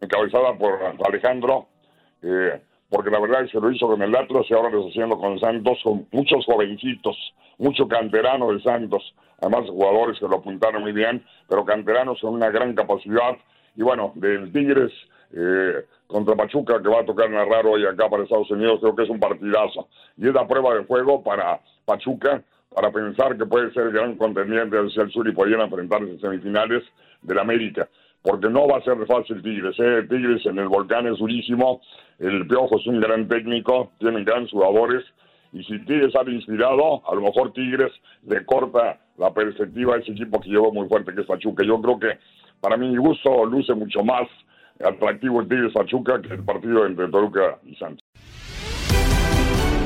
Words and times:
encabezada 0.00 0.58
por 0.58 0.80
Alejandro, 1.06 1.68
eh, 2.20 2.60
porque 2.92 3.10
la 3.10 3.20
verdad 3.20 3.48
que 3.50 3.58
lo 3.58 3.72
hizo 3.72 3.86
con 3.86 4.02
el 4.02 4.14
Atlas 4.14 4.44
y 4.50 4.52
ahora 4.52 4.68
lo 4.68 4.80
está 4.80 4.90
haciendo 4.90 5.18
con 5.18 5.40
Santos, 5.40 5.78
con 5.82 6.06
muchos 6.12 6.44
jovencitos, 6.44 7.16
mucho 7.56 7.88
canterano 7.88 8.52
de 8.52 8.60
Santos, 8.60 9.14
además 9.40 9.62
jugadores 9.70 10.18
que 10.18 10.28
lo 10.28 10.36
apuntaron 10.36 10.82
muy 10.82 10.92
bien, 10.92 11.24
pero 11.48 11.64
canteranos 11.64 12.20
con 12.20 12.34
una 12.34 12.50
gran 12.50 12.74
capacidad. 12.74 13.38
Y 13.76 13.82
bueno, 13.82 14.12
del 14.16 14.52
Tigres 14.52 14.92
eh, 15.32 15.86
contra 16.06 16.36
Pachuca, 16.36 16.82
que 16.82 16.88
va 16.90 17.00
a 17.00 17.06
tocar 17.06 17.30
narrar 17.30 17.64
hoy 17.64 17.86
acá 17.86 18.10
para 18.10 18.24
Estados 18.24 18.50
Unidos, 18.50 18.80
creo 18.82 18.94
que 18.94 19.04
es 19.04 19.08
un 19.08 19.18
partidazo. 19.18 19.88
Y 20.18 20.28
es 20.28 20.34
la 20.34 20.46
prueba 20.46 20.74
de 20.74 20.84
fuego 20.84 21.22
para 21.22 21.60
Pachuca, 21.86 22.42
para 22.74 22.90
pensar 22.90 23.38
que 23.38 23.46
puede 23.46 23.72
ser 23.72 23.84
el 23.84 23.92
gran 23.92 24.16
contendiente 24.16 24.76
hacia 24.76 25.04
el 25.04 25.10
sur 25.10 25.26
y 25.26 25.32
podrían 25.32 25.62
enfrentarse 25.62 26.10
en 26.10 26.20
semifinales 26.20 26.82
del 27.22 27.38
América. 27.38 27.88
Porque 28.22 28.48
no 28.48 28.68
va 28.68 28.78
a 28.78 28.82
ser 28.82 29.04
fácil 29.06 29.42
Tigres. 29.42 29.74
¿eh? 29.78 30.06
Tigres 30.08 30.46
en 30.46 30.58
el 30.58 30.68
volcán 30.68 31.06
es 31.06 31.18
durísimo. 31.18 31.80
El 32.18 32.46
Piojo 32.46 32.78
es 32.78 32.86
un 32.86 33.00
gran 33.00 33.28
técnico. 33.28 33.92
Tienen 33.98 34.24
grandes 34.24 34.52
jugadores. 34.52 35.04
Y 35.52 35.62
si 35.64 35.78
Tigres 35.84 36.12
sale 36.12 36.32
inspirado, 36.32 37.02
a 37.06 37.14
lo 37.14 37.20
mejor 37.20 37.52
Tigres 37.52 37.92
le 38.26 38.44
corta 38.46 39.00
la 39.18 39.34
perspectiva 39.34 39.96
a 39.96 39.98
ese 39.98 40.12
equipo 40.12 40.40
que 40.40 40.48
llevó 40.48 40.72
muy 40.72 40.88
fuerte, 40.88 41.14
que 41.14 41.20
es 41.20 41.26
Pachuca. 41.26 41.64
Yo 41.64 41.80
creo 41.82 41.98
que, 41.98 42.18
para 42.60 42.76
mi 42.76 42.96
gusto, 42.96 43.44
luce 43.44 43.74
mucho 43.74 44.02
más 44.02 44.28
atractivo 44.82 45.40
el 45.40 45.48
Tigres 45.48 45.72
Pachuca 45.72 46.22
que 46.22 46.34
el 46.34 46.44
partido 46.44 46.86
entre 46.86 47.08
Toluca 47.08 47.58
y 47.64 47.74
Santos. 47.74 48.01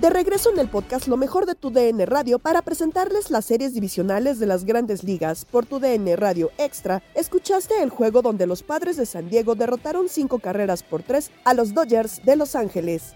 De 0.00 0.10
regreso 0.10 0.52
en 0.52 0.60
el 0.60 0.68
podcast 0.68 1.08
Lo 1.08 1.16
mejor 1.16 1.44
de 1.44 1.56
tu 1.56 1.70
DN 1.70 2.06
Radio 2.06 2.38
para 2.38 2.62
presentarles 2.62 3.32
las 3.32 3.46
series 3.46 3.74
divisionales 3.74 4.38
de 4.38 4.46
las 4.46 4.64
grandes 4.64 5.02
ligas. 5.02 5.44
Por 5.44 5.66
tu 5.66 5.80
DN 5.80 6.14
Radio 6.14 6.52
Extra, 6.56 7.02
escuchaste 7.16 7.82
el 7.82 7.90
juego 7.90 8.22
donde 8.22 8.46
los 8.46 8.62
padres 8.62 8.96
de 8.96 9.06
San 9.06 9.28
Diego 9.28 9.56
derrotaron 9.56 10.08
cinco 10.08 10.38
carreras 10.38 10.84
por 10.84 11.02
tres 11.02 11.32
a 11.44 11.52
los 11.52 11.74
Dodgers 11.74 12.24
de 12.24 12.36
Los 12.36 12.54
Ángeles. 12.54 13.14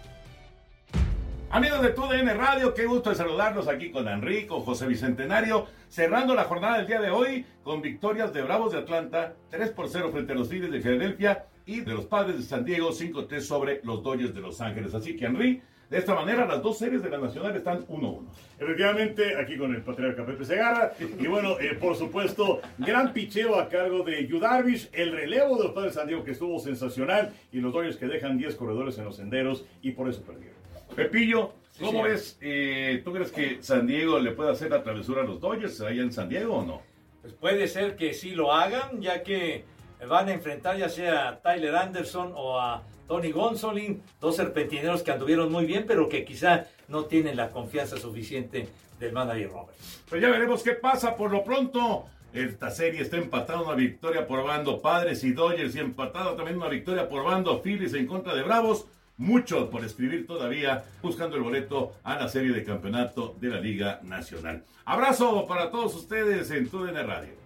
Amigos 1.55 1.83
de 1.83 1.91
tu 1.91 2.07
DN 2.07 2.33
Radio, 2.33 2.73
qué 2.73 2.87
gusto 2.87 3.11
de 3.11 3.17
saludarlos 3.17 3.69
aquí 3.69 3.91
con 3.91 4.09
Enrico, 4.09 4.63
José 4.63 4.87
Bicentenario, 4.87 5.67
cerrando 5.87 6.35
la 6.35 6.45
jornada 6.45 6.79
del 6.79 6.87
día 6.87 6.99
de 6.99 7.11
hoy 7.11 7.45
con 7.63 7.83
victorias 7.83 8.33
de 8.33 8.41
Bravos 8.41 8.73
de 8.73 8.79
Atlanta, 8.79 9.35
3 9.51 9.69
por 9.73 9.91
0 9.91 10.09
frente 10.13 10.33
a 10.33 10.35
los 10.35 10.49
Tigres 10.49 10.73
de 10.73 10.81
Filadelfia 10.81 11.45
y 11.67 11.81
de 11.81 11.93
los 11.93 12.07
Padres 12.07 12.39
de 12.39 12.43
San 12.45 12.65
Diego, 12.65 12.89
5-3 12.89 13.41
sobre 13.41 13.81
los 13.85 14.03
Dodgers 14.03 14.35
de 14.35 14.41
Los 14.41 14.63
Ángeles. 14.63 14.95
Así 14.95 15.15
que, 15.15 15.27
Henry, 15.27 15.61
de 15.91 15.99
esta 15.99 16.15
manera, 16.15 16.47
las 16.47 16.63
dos 16.63 16.79
series 16.79 17.03
de 17.03 17.11
la 17.11 17.19
Nacional 17.19 17.55
están 17.55 17.87
1-1. 17.87 18.23
Efectivamente, 18.59 19.37
aquí 19.37 19.59
con 19.59 19.75
el 19.75 19.83
patriarca 19.83 20.25
Pepe 20.25 20.47
Segarra. 20.47 20.95
Y 21.21 21.27
bueno, 21.27 21.61
eh, 21.61 21.77
por 21.79 21.97
supuesto, 21.97 22.63
gran 22.79 23.13
picheo 23.13 23.61
a 23.61 23.69
cargo 23.69 24.03
de 24.05 24.27
Yudarvish, 24.27 24.89
el 24.95 25.13
relevo 25.13 25.59
de 25.59 25.65
los 25.65 25.73
padres 25.73 25.93
de 25.93 26.01
San 26.01 26.09
Diego 26.09 26.25
que 26.25 26.31
estuvo 26.31 26.59
sensacional 26.61 27.35
y 27.53 27.61
los 27.61 27.75
Dodgers 27.75 27.99
que 27.99 28.07
dejan 28.07 28.39
10 28.39 28.57
corredores 28.57 28.97
en 28.97 29.05
los 29.05 29.17
senderos 29.17 29.67
y 29.83 29.91
por 29.91 30.09
eso 30.09 30.23
perdieron. 30.23 30.62
Pepillo, 30.95 31.53
¿cómo 31.81 32.03
ves? 32.03 32.39
Eh, 32.41 33.03
¿Tú 33.05 33.13
crees 33.13 33.31
que 33.31 33.63
San 33.63 33.87
Diego 33.87 34.19
le 34.19 34.33
puede 34.33 34.51
hacer 34.51 34.71
la 34.71 34.83
travesura 34.83 35.23
a 35.23 35.25
los 35.25 35.41
Dodgers 35.41 35.81
allá 35.81 36.03
en 36.03 36.13
San 36.13 36.29
Diego 36.29 36.57
o 36.57 36.65
no? 36.65 36.83
Pues 37.21 37.35
puede 37.35 37.69
ser 37.69 37.97
que 37.97 38.15
sí 38.15 38.33
lo 38.33 38.53
hagan, 38.53 39.01
ya 39.01 39.23
que 39.23 39.65
van 40.09 40.29
a 40.29 40.33
enfrentar 40.33 40.77
ya 40.77 40.89
sea 40.89 41.29
a 41.29 41.41
Tyler 41.41 41.75
Anderson 41.77 42.33
o 42.35 42.59
a 42.59 42.83
Tony 43.07 43.31
Gonsolin, 43.31 44.03
dos 44.21 44.37
serpentineros 44.37 45.03
que 45.03 45.13
anduvieron 45.13 45.51
muy 45.53 45.65
bien, 45.65 45.85
pero 45.87 46.09
que 46.09 46.25
quizá 46.25 46.67
no 46.89 47.05
tienen 47.05 47.37
la 47.37 47.51
confianza 47.51 47.97
suficiente 47.97 48.69
del 48.99 49.13
manager 49.13 49.51
Roberts. 49.51 50.03
Pues 50.09 50.23
ya 50.23 50.31
veremos 50.31 50.63
qué 50.63 50.73
pasa. 50.73 51.17
Por 51.17 51.31
lo 51.31 51.45
pronto, 51.45 52.07
esta 52.33 52.71
serie 52.71 53.03
está 53.03 53.19
empatada 53.19 53.61
una 53.61 53.75
victoria 53.75 54.27
por 54.27 54.45
bando 54.45 54.81
Padres 54.81 55.23
y 55.25 55.33
Dodgers 55.33 55.75
y 55.77 55.81
empatada 55.81 56.37
también 56.37 56.57
una 56.57 56.69
victoria 56.69 57.09
por 57.09 57.25
bando 57.25 57.61
Phillies 57.63 57.95
en 57.95 58.07
contra 58.07 58.35
de 58.35 58.43
Bravos. 58.43 58.87
Mucho 59.17 59.71
por 59.71 59.85
escribir 59.85 60.27
todavía, 60.27 60.85
buscando 61.03 61.37
el 61.37 61.43
boleto 61.43 61.95
a 62.03 62.17
la 62.17 62.29
serie 62.29 62.53
de 62.53 62.65
campeonato 62.65 63.37
de 63.41 63.49
la 63.49 63.61
Liga 63.61 64.01
Nacional. 64.03 64.65
Abrazo 64.85 65.47
para 65.47 65.71
todos 65.71 65.95
ustedes 65.95 66.51
en 66.51 66.69
TUDN 66.69 67.07
Radio. 67.07 67.43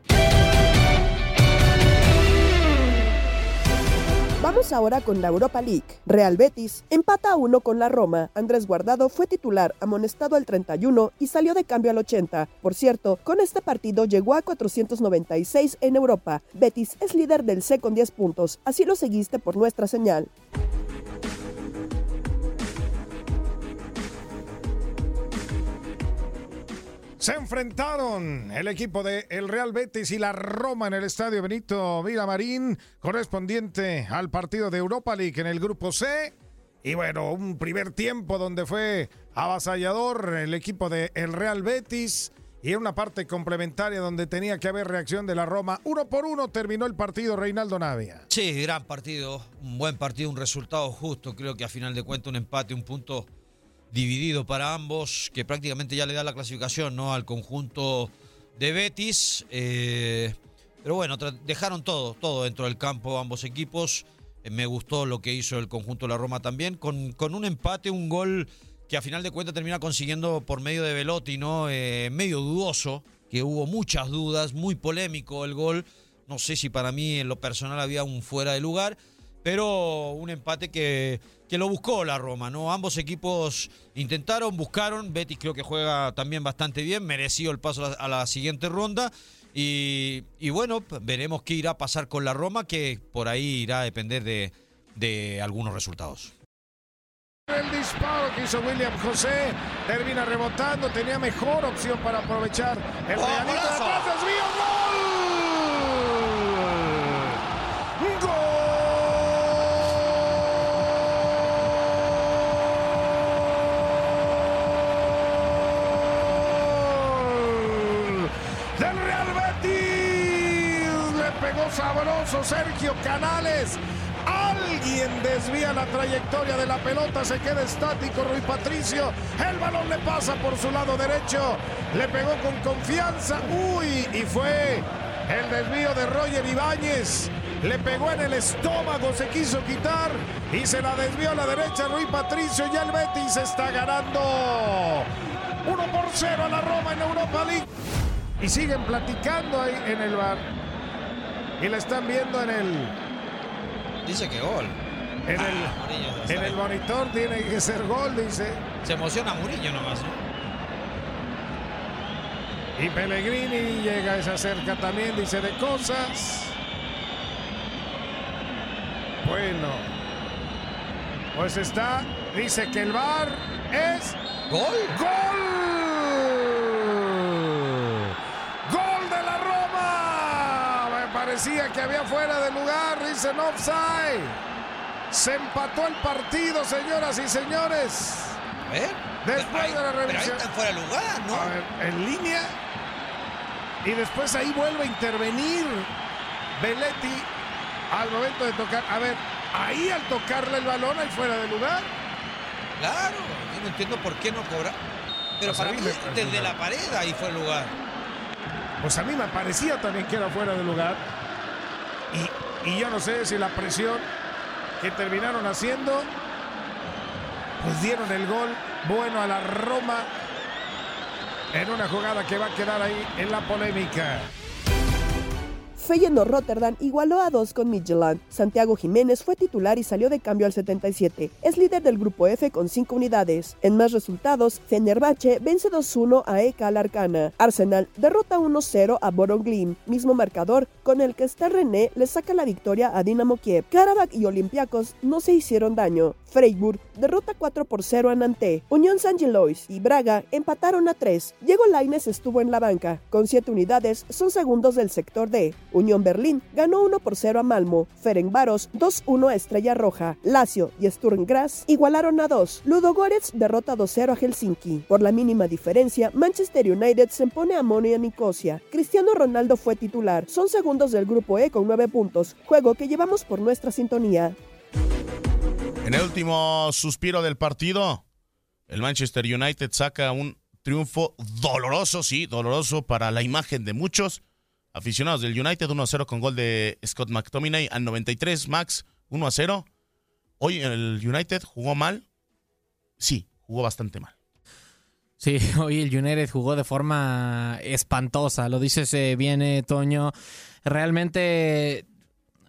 Vamos 4.43 4.73
ahora 4.73 5.01
con 5.01 5.21
la 5.21 5.29
Europa 5.29 5.61
League. 5.61 5.83
Real 6.07 6.37
Betis 6.37 6.85
empata 6.89 7.33
a 7.33 7.37
uno 7.37 7.61
con 7.61 7.81
la 7.81 7.89
Roma. 7.89 8.31
Andrés 8.35 8.67
Guardado 8.69 9.09
fue 9.09 9.27
titular, 9.27 9.75
amonestado 9.81 10.37
al 10.37 10.47
31 10.47 11.13
y 11.19 11.27
salió 11.27 11.53
de 11.53 11.65
cambio 11.65 11.91
al 11.91 11.99
80. 11.99 12.49
Por 12.63 12.75
cierto, 12.75 13.19
con 13.25 13.41
este 13.41 13.61
partido 13.61 14.05
llegó 14.05 14.35
a 14.35 14.43
496 14.43 15.79
en 15.81 15.97
Europa. 15.97 16.43
Betis 16.55 16.97
es 17.01 17.15
líder 17.15 17.43
del 17.43 17.61
C 17.61 17.81
con 17.81 17.95
10 17.97 18.13
puntos. 18.13 18.61
Así 18.65 18.85
lo 18.85 18.95
seguiste 18.95 19.41
por 19.41 19.57
nuestra 19.57 19.89
señal. 19.89 20.29
Se 27.27 27.35
enfrentaron 27.35 28.53
el 28.53 28.69
equipo 28.69 29.03
de 29.03 29.27
el 29.31 29.49
Real 29.49 29.73
Betis 29.73 30.13
y 30.13 30.19
la 30.21 30.31
Roma 30.31 30.87
en 30.87 30.95
el 30.95 31.03
estadio 31.03 31.43
Benito 31.43 32.01
Villamarín, 32.05 32.79
correspondiente 33.01 34.07
al 34.09 34.31
partido 34.31 34.71
de 34.71 34.79
Europa 34.79 35.17
League 35.17 35.41
en 35.41 35.49
el 35.49 35.59
grupo 35.59 35.91
C. 35.91 36.35
Y 36.85 36.95
bueno, 36.95 37.33
un 37.33 37.59
primer 37.59 37.91
tiempo 37.91 38.39
donde 38.39 38.65
fue 38.65 39.11
avasallador 39.35 40.37
el 40.37 40.55
equipo 40.55 40.89
de 40.89 41.11
el 41.17 41.33
Real 41.33 41.65
Betis 41.65 42.31
y 42.63 42.71
en 42.75 42.79
una 42.79 42.95
parte 42.95 43.27
complementaria 43.27 43.99
donde 43.99 44.29
tenía 44.29 44.59
que 44.59 44.69
haber 44.69 44.87
reacción 44.87 45.27
de 45.27 45.35
la 45.35 45.47
Roma. 45.47 45.81
Uno 45.83 46.09
por 46.09 46.27
uno 46.27 46.47
terminó 46.47 46.87
el 46.87 46.95
partido 46.95 47.35
Reinaldo 47.35 47.81
Navia. 47.81 48.23
Sí, 48.29 48.63
gran 48.63 48.85
partido, 48.85 49.45
un 49.63 49.79
buen 49.79 49.99
partido, 49.99 50.31
un 50.31 50.37
resultado 50.37 50.93
justo. 50.93 51.35
Creo 51.35 51.57
que 51.57 51.65
a 51.65 51.69
final 51.69 51.93
de 51.93 52.05
cuentas 52.05 52.29
un 52.29 52.37
empate, 52.37 52.73
un 52.73 52.85
punto 52.85 53.27
dividido 53.93 54.45
para 54.47 54.75
ambos, 54.75 55.31
que 55.33 55.45
prácticamente 55.45 55.97
ya 55.97 56.07
le 56.07 56.15
da 56.15 56.25
la 56.25 56.35
clasificación 56.35 56.97
¿no? 56.97 57.15
al 57.15 57.25
conjunto 57.25 58.11
de 58.59 58.73
Betis. 58.73 59.47
Eh, 59.51 60.35
pero 60.83 60.95
bueno, 60.95 61.17
dejaron 61.17 61.83
todo, 61.83 62.15
todo 62.15 62.45
dentro 62.45 62.67
del 62.67 62.79
campo 62.79 63.19
ambos 63.19 63.45
equipos. 63.45 64.07
Eh, 64.45 64.51
me 64.51 64.67
gustó 64.67 65.07
lo 65.07 65.21
que 65.21 65.33
hizo 65.33 65.59
el 65.59 65.69
conjunto 65.69 66.07
de 66.07 66.11
la 66.11 66.19
Roma 66.19 66.41
también, 66.41 66.77
con, 66.77 67.13
con 67.13 67.35
un 67.35 67.45
empate, 67.45 67.91
un 67.91 68.09
gol 68.09 68.49
que 68.89 68.97
a 68.97 69.03
final 69.03 69.23
de 69.23 69.31
cuentas 69.31 69.55
termina 69.55 69.81
consiguiendo 69.81 70.43
por 70.43 70.61
medio 70.61 70.83
de 70.83 70.95
Velotti, 70.95 71.39
¿no? 71.39 71.69
Eh, 71.69 72.09
medio 72.13 72.41
dudoso, 72.41 73.03
que 73.31 73.43
hubo 73.43 73.67
muchas 73.67 74.09
dudas, 74.09 74.53
muy 74.53 74.75
polémico 74.77 75.45
el 75.45 75.55
gol. 75.55 75.85
No 76.29 76.39
sé 76.39 76.57
si 76.57 76.69
para 76.69 76.93
mí 76.93 77.19
en 77.19 77.29
lo 77.29 77.41
personal 77.41 77.81
había 77.81 78.05
un 78.05 78.23
fuera 78.23 78.53
de 78.53 78.61
lugar, 78.61 78.97
pero 79.47 80.11
un 80.11 80.29
empate 80.29 80.71
que, 80.73 81.21
que 81.49 81.57
lo 81.57 81.69
buscó 81.69 82.05
la 82.05 82.19
Roma, 82.19 82.51
¿no? 82.51 82.73
Ambos 82.73 82.99
equipos 82.99 83.71
intentaron, 83.95 84.57
buscaron. 84.57 85.13
Betis 85.13 85.39
creo 85.39 85.55
que 85.55 85.63
juega 85.63 86.11
también 86.17 86.43
bastante 86.43 86.83
bien, 86.83 87.07
mereció 87.07 87.53
el 87.53 87.61
paso 87.61 87.85
a 87.87 87.91
la, 87.91 87.95
a 87.95 88.09
la 88.09 88.27
siguiente 88.27 88.69
ronda. 88.69 89.13
Y, 89.55 90.25
y 90.41 90.51
bueno, 90.51 90.83
veremos 91.01 91.45
qué 91.45 91.55
irá 91.55 91.71
a 91.71 91.79
pasar 91.79 92.09
con 92.09 92.25
la 92.25 92.35
Roma, 92.35 92.67
que 92.67 92.99
por 93.13 93.29
ahí 93.29 93.63
irá 93.63 93.83
a 93.83 93.85
depender 93.85 94.25
de, 94.25 94.51
de 94.97 95.41
algunos 95.41 95.73
resultados. 95.73 96.33
El 97.47 97.71
disparo 97.71 98.35
que 98.35 98.43
hizo 98.43 98.59
William 98.63 98.99
José 98.99 99.53
termina 99.87 100.25
rebotando, 100.25 100.91
tenía 100.91 101.21
mejor 101.21 101.65
opción 101.67 102.01
para 102.01 102.19
aprovechar 102.19 102.77
el 103.09 103.17
¡Oh, 103.17 103.25
realito 103.25 103.53
de 103.53 103.59
golazo! 103.61 103.85
atrás, 103.85 104.07
desvío, 104.07 104.43
¡Gol! 108.01 108.21
¡Gol! 108.21 108.47
Del 118.79 118.97
Real 118.99 119.27
Betis 119.63 121.15
le 121.17 121.31
pegó 121.41 121.66
sabroso 121.77 122.43
Sergio 122.43 122.95
Canales. 123.05 123.79
Alguien 124.27 125.23
desvía 125.23 125.75
la 125.75 125.85
trayectoria 125.85 126.57
de 126.57 126.65
la 126.65 126.79
pelota, 126.79 127.23
se 127.23 127.39
queda 127.39 127.63
estático 127.63 128.25
Rui 128.25 128.41
Patricio. 128.41 129.13
El 129.47 129.59
balón 129.59 129.87
le 129.91 129.99
pasa 129.99 130.35
por 130.37 130.57
su 130.57 130.71
lado 130.71 130.97
derecho, 130.97 131.59
le 131.95 132.09
pegó 132.09 132.31
con 132.43 132.55
confianza. 132.63 133.41
Uy, 133.77 134.09
y 134.11 134.23
fue 134.23 134.83
el 135.29 135.51
desvío 135.51 135.95
de 135.95 136.07
Roger 136.07 136.47
Ibáñez. 136.47 137.31
Le 137.63 137.79
pegó 137.79 138.11
en 138.11 138.23
el 138.23 138.33
estómago, 138.33 139.13
se 139.13 139.29
quiso 139.29 139.63
quitar 139.67 140.11
y 140.53 140.67
se 140.67 140.81
la 140.81 140.97
desvió 140.97 141.33
a 141.33 141.35
la 141.35 141.47
derecha 141.47 141.89
Rui 141.89 142.07
Patricio. 142.07 142.71
Ya 142.73 142.85
el 142.85 142.91
Betis 142.91 143.37
está 143.37 143.71
ganando 143.71 145.05
1 145.67 145.93
por 145.93 146.05
0 146.11 146.43
a 146.43 146.49
la 146.49 146.61
Roma 146.63 146.95
en 146.95 147.03
Europa 147.03 147.45
League. 147.45 147.67
Y 148.41 148.49
siguen 148.49 148.83
platicando 148.87 149.61
ahí 149.61 149.75
en 149.87 150.01
el 150.01 150.17
bar. 150.17 150.56
Y 151.63 151.69
la 151.69 151.79
están 151.79 152.07
viendo 152.07 152.43
en 152.43 152.51
el 152.51 152.89
Dice 154.07 154.29
que 154.29 154.41
gol. 154.41 154.67
en 155.27 155.35
el, 155.35 155.41
Ah, 155.41 155.73
Murillo, 155.81 156.39
en 156.39 156.45
el 156.45 156.53
monitor 156.55 157.09
tiene 157.13 157.43
que 157.43 157.61
ser 157.61 157.83
gol, 157.87 158.15
dice. 158.15 158.53
Se 158.85 158.93
emociona 158.93 159.35
Murillo 159.35 159.73
nomás, 159.73 160.01
¿no? 160.03 160.27
Y 162.85 162.91
Pellegrini 162.91 163.83
llega, 163.83 164.23
se 164.23 164.31
acerca 164.33 164.77
también, 164.77 165.17
dice 165.17 165.41
de 165.41 165.51
cosas. 165.57 166.45
Bueno, 169.27 169.69
pues 171.37 171.57
está, 171.57 172.03
dice 172.37 172.71
que 172.71 172.83
el 172.83 172.93
bar 172.93 173.29
es. 173.73 174.15
¡Gol! 174.51 174.61
¡Gol 178.71 179.11
de 179.11 179.23
la 179.23 179.39
Parecía 181.37 181.69
que 181.71 181.83
había 181.83 182.03
fuera 182.05 182.41
de 182.41 182.51
lugar, 182.51 182.99
dicen 183.07 183.39
offside. 183.39 184.25
Se 185.11 185.35
empató 185.35 185.87
el 185.87 185.93
partido, 185.97 186.65
señoras 186.65 187.19
y 187.19 187.29
señores. 187.29 188.15
A 188.67 188.73
ver. 188.73 188.89
Después 189.27 189.63
Ahí- 189.65 189.73
de 189.73 189.75
la 189.83 189.91
pero 189.93 190.01
ahí 190.01 190.07
revisión. 190.07 190.39
fuera 190.55 190.71
de 190.73 190.81
lugar, 190.81 191.21
¿no? 191.27 191.35
A 191.35 191.45
ver, 191.45 191.65
en 191.83 192.07
línea. 192.07 192.41
Y 193.85 193.91
después 193.91 194.35
ahí 194.35 194.51
vuelve 194.57 194.85
a 194.85 194.87
intervenir 194.87 195.67
Belletti 196.63 197.23
al 197.93 198.11
momento 198.13 198.45
de 198.47 198.53
tocar. 198.55 198.83
A 198.91 198.99
ver, 198.99 199.15
ahí 199.55 199.91
al 199.91 200.01
tocarle 200.09 200.57
el 200.57 200.65
balón, 200.65 200.99
ahí 200.99 201.09
fuera 201.11 201.37
de 201.37 201.49
lugar. 201.49 201.83
Claro, 202.81 203.17
yo 203.55 203.61
no 203.61 203.67
entiendo 203.69 203.99
por 203.99 204.15
qué 204.21 204.33
no 204.33 204.41
cobra. 204.45 204.71
Pero 205.39 205.53
Pues 205.53 205.59
para 205.59 205.73
mí 205.73 205.87
desde 206.15 206.41
la 206.41 206.55
pared 206.55 206.95
ahí 206.99 207.13
fue 207.13 207.29
el 207.29 207.35
lugar. 207.35 207.67
Pues 208.81 208.97
a 208.97 209.03
mí 209.03 209.15
me 209.15 209.27
parecía 209.29 209.79
también 209.83 210.07
que 210.07 210.17
era 210.17 210.31
fuera 210.31 210.55
de 210.55 210.65
lugar. 210.65 210.95
Y, 212.67 212.79
yo 212.79 212.91
no 212.91 213.01
sé 213.01 213.25
si 213.25 213.39
la 213.39 213.49
presión 213.49 213.99
que 214.83 214.91
terminaron 214.91 215.47
haciendo, 215.47 216.03
pues 217.65 217.83
dieron 217.83 218.11
el 218.11 218.27
gol 218.27 218.49
bueno 218.89 219.23
a 219.23 219.27
la 219.27 219.41
Roma 219.41 220.05
en 221.55 221.71
una 221.71 221.89
jugada 221.89 222.27
que 222.27 222.37
va 222.37 222.47
a 222.47 222.55
quedar 222.55 222.83
ahí 222.83 223.07
en 223.19 223.31
la 223.31 223.41
polémica. 223.41 224.21
Feyenoord 225.87 226.29
Rotterdam 226.29 226.75
igualó 226.81 227.21
a 227.21 227.31
2 227.31 227.55
con 227.55 227.71
Midtjylland. 227.71 228.19
Santiago 228.29 228.75
Jiménez 228.75 229.23
fue 229.23 229.37
titular 229.37 229.79
y 229.79 229.85
salió 229.85 230.11
de 230.11 230.19
cambio 230.19 230.47
al 230.47 230.53
77. 230.53 231.31
Es 231.43 231.57
líder 231.57 231.81
del 231.81 231.97
grupo 231.97 232.27
F 232.27 232.51
con 232.51 232.69
5 232.69 232.97
unidades. 232.97 233.57
En 233.63 233.77
más 233.77 233.93
resultados, 233.93 234.61
Fenerbahce 234.67 235.39
vence 235.39 235.71
2-1 235.71 236.25
a 236.27 236.43
Eka 236.43 236.73
Larcana. 236.73 237.33
Arsenal 237.39 237.89
derrota 237.97 238.41
1-0 238.41 238.99
a 239.01 239.11
Boroglim, 239.13 239.77
mismo 239.87 240.13
marcador 240.15 240.67
con 240.83 241.01
el 241.01 241.15
que 241.15 241.23
Star 241.23 241.53
René 241.53 241.93
le 241.95 242.09
saca 242.09 242.35
la 242.35 242.45
victoria 242.45 242.91
a 242.93 243.05
Dinamo 243.05 243.37
Kiev. 243.37 243.65
Karabakh 243.71 244.13
y 244.13 244.25
Olympiacos 244.25 244.97
no 245.03 245.21
se 245.21 245.35
hicieron 245.35 245.77
daño. 245.77 246.17
Freiburg 246.25 246.81
derrota 246.99 247.33
4 247.39 247.65
por 247.65 247.83
0 247.83 248.11
a 248.11 248.15
Nantes. 248.17 248.63
Unión 248.69 248.99
San 248.99 249.19
Gilois 249.19 249.67
y 249.69 249.81
Braga 249.81 250.25
empataron 250.33 250.89
a 250.89 250.95
3. 250.95 251.35
Diego 251.41 251.65
Lainez 251.71 252.09
estuvo 252.09 252.41
en 252.41 252.51
la 252.51 252.59
banca. 252.59 253.01
Con 253.09 253.27
7 253.29 253.53
unidades 253.53 254.05
son 254.11 254.31
segundos 254.31 254.75
del 254.75 254.91
sector 254.91 255.31
D. 255.31 255.55
Unión 255.77 256.03
Berlín 256.03 256.43
ganó 256.55 256.83
1 256.83 257.01
por 257.01 257.17
0 257.17 257.41
a 257.41 257.43
Malmo. 257.43 257.87
Ferencváros 258.01 258.71
2-1 258.73 259.31
a 259.31 259.35
Estrella 259.35 259.75
Roja. 259.75 260.17
Lazio 260.23 260.71
y 260.81 260.91
Sturm 260.91 261.27
Graz 261.27 261.65
igualaron 261.67 262.19
a 262.21 262.29
2. 262.29 262.63
Ludo 262.65 262.95
Goretz 262.95 263.33
derrota 263.35 263.77
2-0 263.77 264.13
a 264.13 264.17
Helsinki. 264.17 264.85
Por 264.89 265.03
la 265.03 265.13
mínima 265.13 265.47
diferencia, 265.49 266.11
Manchester 266.15 266.71
United 266.71 267.11
se 267.11 267.25
impone 267.25 267.57
a 267.57 267.63
Monia 267.63 267.99
Nicosia. 267.99 268.63
Cristiano 268.71 269.15
Ronaldo 269.15 269.57
fue 269.57 269.77
titular. 269.77 270.25
Son 270.29 270.49
segundos 270.49 270.93
del 270.93 271.05
grupo 271.05 271.39
E 271.39 271.51
con 271.51 271.67
9 271.67 271.89
puntos. 271.89 272.37
Juego 272.47 272.75
que 272.75 272.89
llevamos 272.89 273.25
por 273.25 273.41
nuestra 273.41 273.71
sintonía. 273.71 274.35
En 275.85 275.95
el 275.95 276.03
último 276.03 276.71
suspiro 276.73 277.23
del 277.23 277.37
partido, 277.37 278.05
el 278.67 278.81
Manchester 278.81 279.25
United 279.25 279.71
saca 279.73 280.11
un 280.11 280.37
triunfo 280.63 281.15
doloroso, 281.41 282.03
sí, 282.03 282.27
doloroso 282.27 282.83
para 282.83 283.13
la 283.13 283.23
imagen 283.23 283.65
de 283.65 283.73
muchos 283.73 284.23
aficionados 284.77 285.23
del 285.23 285.39
United, 285.39 285.69
1-0 285.69 286.07
con 286.07 286.21
gol 286.21 286.37
de 286.37 286.79
Scott 286.87 287.09
McTominay 287.09 287.69
al 287.73 287.85
93, 287.85 288.49
Max 288.49 288.85
1-0. 289.11 289.65
Hoy 290.39 290.61
el 290.61 291.01
United 291.03 291.43
jugó 291.43 291.75
mal, 291.75 292.07
sí, 292.99 293.27
jugó 293.41 293.63
bastante 293.63 294.01
mal. 294.01 294.15
Sí, 295.17 295.39
hoy 295.59 295.81
el 295.81 295.97
United 295.97 296.29
jugó 296.31 296.57
de 296.57 296.65
forma 296.65 297.59
espantosa, 297.63 298.51
lo 298.51 298.61
dices 298.61 298.93
eh, 298.93 299.17
bien, 299.17 299.41
eh, 299.41 299.63
Toño. 299.67 300.13
Realmente 300.63 301.87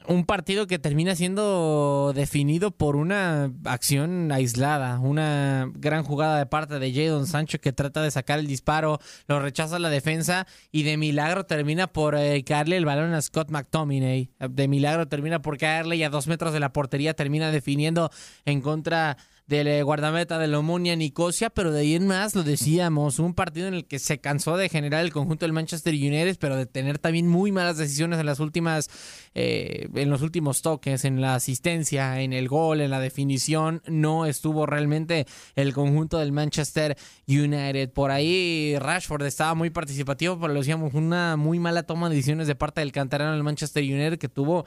un 0.08 0.26
partido 0.26 0.68
que 0.68 0.80
termina 0.80 1.16
siendo 1.16 2.14
definido 2.16 2.72
por 2.72 2.96
una 2.96 3.52
acción 3.66 4.32
aislada, 4.32 5.00
una 5.00 5.70
gran 5.76 6.04
jugada 6.04 6.40
de 6.40 6.46
parte 6.46 6.80
de 6.80 6.94
Jadon 6.94 7.28
Sancho 7.28 7.60
que 7.60 7.74
trata 7.74 8.02
de 8.02 8.12
sacar 8.12 8.40
el 8.40 8.48
disparo, 8.48 9.00
lo 9.28 9.40
rechaza 9.40 9.80
la 9.80 9.90
defensa 9.90 10.48
y 10.72 10.84
de 10.84 10.98
milagro 10.98 11.46
termina 11.46 11.88
por 11.88 12.16
eh, 12.16 12.44
caerle 12.44 12.78
el 12.78 12.86
balón 12.86 13.14
a 13.14 13.22
Scott 13.22 13.52
McTominay. 13.52 14.32
De 14.40 14.68
milagro 14.68 15.08
termina 15.08 15.42
por 15.42 15.58
caerle 15.58 15.98
y 15.98 16.04
a 16.04 16.10
dos 16.10 16.28
metros 16.28 16.54
de 16.54 16.60
la 16.60 16.72
portería 16.72 17.14
termina 17.14 17.52
definiendo 17.52 18.10
en 18.46 18.62
contra 18.62 19.18
del 19.48 19.68
eh, 19.68 19.82
guardameta 19.82 20.38
de 20.38 20.48
la 20.48 20.60
Omonia 20.60 20.96
Nicosia, 20.96 21.50
pero 21.50 21.72
de 21.72 21.80
ahí 21.80 21.96
en 21.96 22.06
más 22.06 22.36
lo 22.36 22.44
decíamos, 22.44 23.18
un 23.20 23.34
partido 23.34 23.68
en 23.68 23.74
el 23.74 23.86
que 23.86 23.98
se 23.98 24.20
cansó 24.20 24.58
de 24.58 24.68
generar 24.68 25.06
el 25.06 25.14
conjunto 25.14 25.46
del 25.46 25.54
Manchester 25.54 25.94
United, 25.94 26.38
pero 26.40 26.58
de 26.58 26.66
tener 26.66 27.00
también 27.00 27.28
muy 27.28 27.54
malas 27.54 27.78
decisiones 27.78 28.20
en 28.20 28.26
las 28.26 28.42
últimas, 28.42 28.90
eh, 29.34 29.88
en 29.96 30.10
los 30.10 30.22
últimos 30.22 30.62
toques, 30.62 31.06
en 31.06 31.22
la 31.22 31.36
asistencia, 31.36 32.20
en 32.22 32.34
el 32.34 32.50
gol, 32.50 32.82
en 32.82 32.92
la 32.92 33.00
definición, 33.00 33.82
no 33.88 34.26
estuvo 34.26 34.66
realmente 34.66 35.26
el 35.56 35.74
conjunto 35.74 36.20
del 36.20 36.34
Manchester 36.34 36.98
United. 37.26 37.92
Por 37.92 38.12
ahí 38.12 38.76
Rashford 38.78 39.24
estaba 39.24 39.56
muy 39.56 39.70
participativo, 39.70 40.38
pero 40.38 40.54
lo 40.54 40.60
decíamos, 40.60 40.94
una 40.94 41.38
muy 41.38 41.60
mala 41.60 41.84
toma 41.84 42.10
de 42.10 42.16
decisiones 42.16 42.48
de 42.48 42.56
parte 42.56 42.82
del 42.82 42.92
canterano 42.92 43.32
del 43.32 43.44
Manchester 43.44 43.82
United 43.82 44.18
que 44.18 44.28
tuvo 44.28 44.66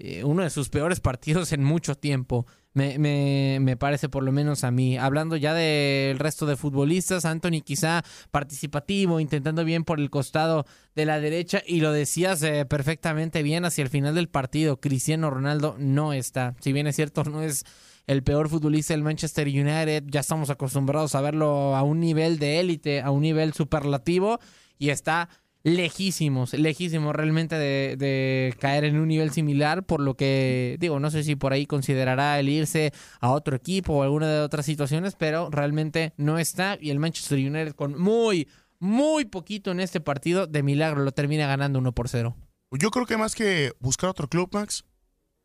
eh, 0.00 0.22
uno 0.22 0.44
de 0.44 0.50
sus 0.50 0.68
peores 0.68 1.00
partidos 1.00 1.52
en 1.52 1.64
mucho 1.64 1.96
tiempo. 1.96 2.46
Me, 2.78 2.96
me, 2.96 3.58
me, 3.60 3.76
parece 3.76 4.08
por 4.08 4.22
lo 4.22 4.30
menos 4.30 4.62
a 4.62 4.70
mí. 4.70 4.96
Hablando 4.96 5.34
ya 5.34 5.52
del 5.52 6.16
resto 6.20 6.46
de 6.46 6.56
futbolistas, 6.56 7.24
Anthony 7.24 7.60
quizá 7.64 8.04
participativo, 8.30 9.18
intentando 9.18 9.64
bien 9.64 9.82
por 9.82 9.98
el 9.98 10.10
costado 10.10 10.64
de 10.94 11.04
la 11.04 11.18
derecha 11.18 11.60
y 11.66 11.80
lo 11.80 11.90
decías 11.90 12.40
eh, 12.44 12.66
perfectamente 12.66 13.42
bien 13.42 13.64
hacia 13.64 13.82
el 13.82 13.88
final 13.88 14.14
del 14.14 14.28
partido. 14.28 14.80
Cristiano 14.80 15.28
Ronaldo 15.28 15.74
no 15.80 16.12
está. 16.12 16.54
Si 16.60 16.72
bien 16.72 16.86
es 16.86 16.94
cierto, 16.94 17.24
no 17.24 17.42
es 17.42 17.64
el 18.06 18.22
peor 18.22 18.48
futbolista 18.48 18.94
del 18.94 19.02
Manchester 19.02 19.48
United, 19.48 20.04
ya 20.06 20.20
estamos 20.20 20.48
acostumbrados 20.48 21.16
a 21.16 21.20
verlo 21.20 21.74
a 21.74 21.82
un 21.82 21.98
nivel 21.98 22.38
de 22.38 22.60
élite, 22.60 23.02
a 23.02 23.10
un 23.10 23.22
nivel 23.22 23.54
superlativo 23.54 24.38
y 24.78 24.90
está 24.90 25.28
lejísimos, 25.62 26.54
lejísimos 26.54 27.14
realmente 27.14 27.56
de, 27.56 27.96
de, 27.96 28.54
caer 28.58 28.84
en 28.84 28.98
un 28.98 29.08
nivel 29.08 29.30
similar, 29.30 29.84
por 29.84 30.00
lo 30.00 30.14
que 30.14 30.76
digo, 30.78 31.00
no 31.00 31.10
sé 31.10 31.24
si 31.24 31.36
por 31.36 31.52
ahí 31.52 31.66
considerará 31.66 32.38
el 32.38 32.48
irse 32.48 32.92
a 33.20 33.30
otro 33.30 33.56
equipo 33.56 33.94
o 33.94 34.02
alguna 34.02 34.28
de 34.28 34.40
otras 34.40 34.66
situaciones, 34.66 35.14
pero 35.16 35.50
realmente 35.50 36.12
no 36.16 36.38
está 36.38 36.78
y 36.80 36.90
el 36.90 36.98
Manchester 36.98 37.38
United 37.38 37.74
con 37.74 38.00
muy, 38.00 38.48
muy 38.78 39.24
poquito 39.24 39.70
en 39.70 39.80
este 39.80 40.00
partido, 40.00 40.46
de 40.46 40.62
milagro 40.62 41.02
lo 41.02 41.12
termina 41.12 41.46
ganando 41.46 41.78
1 41.78 41.92
por 41.92 42.08
0. 42.08 42.36
Yo 42.72 42.90
creo 42.90 43.06
que 43.06 43.16
más 43.16 43.34
que 43.34 43.72
buscar 43.80 44.10
otro 44.10 44.28
club, 44.28 44.50
Max, 44.52 44.84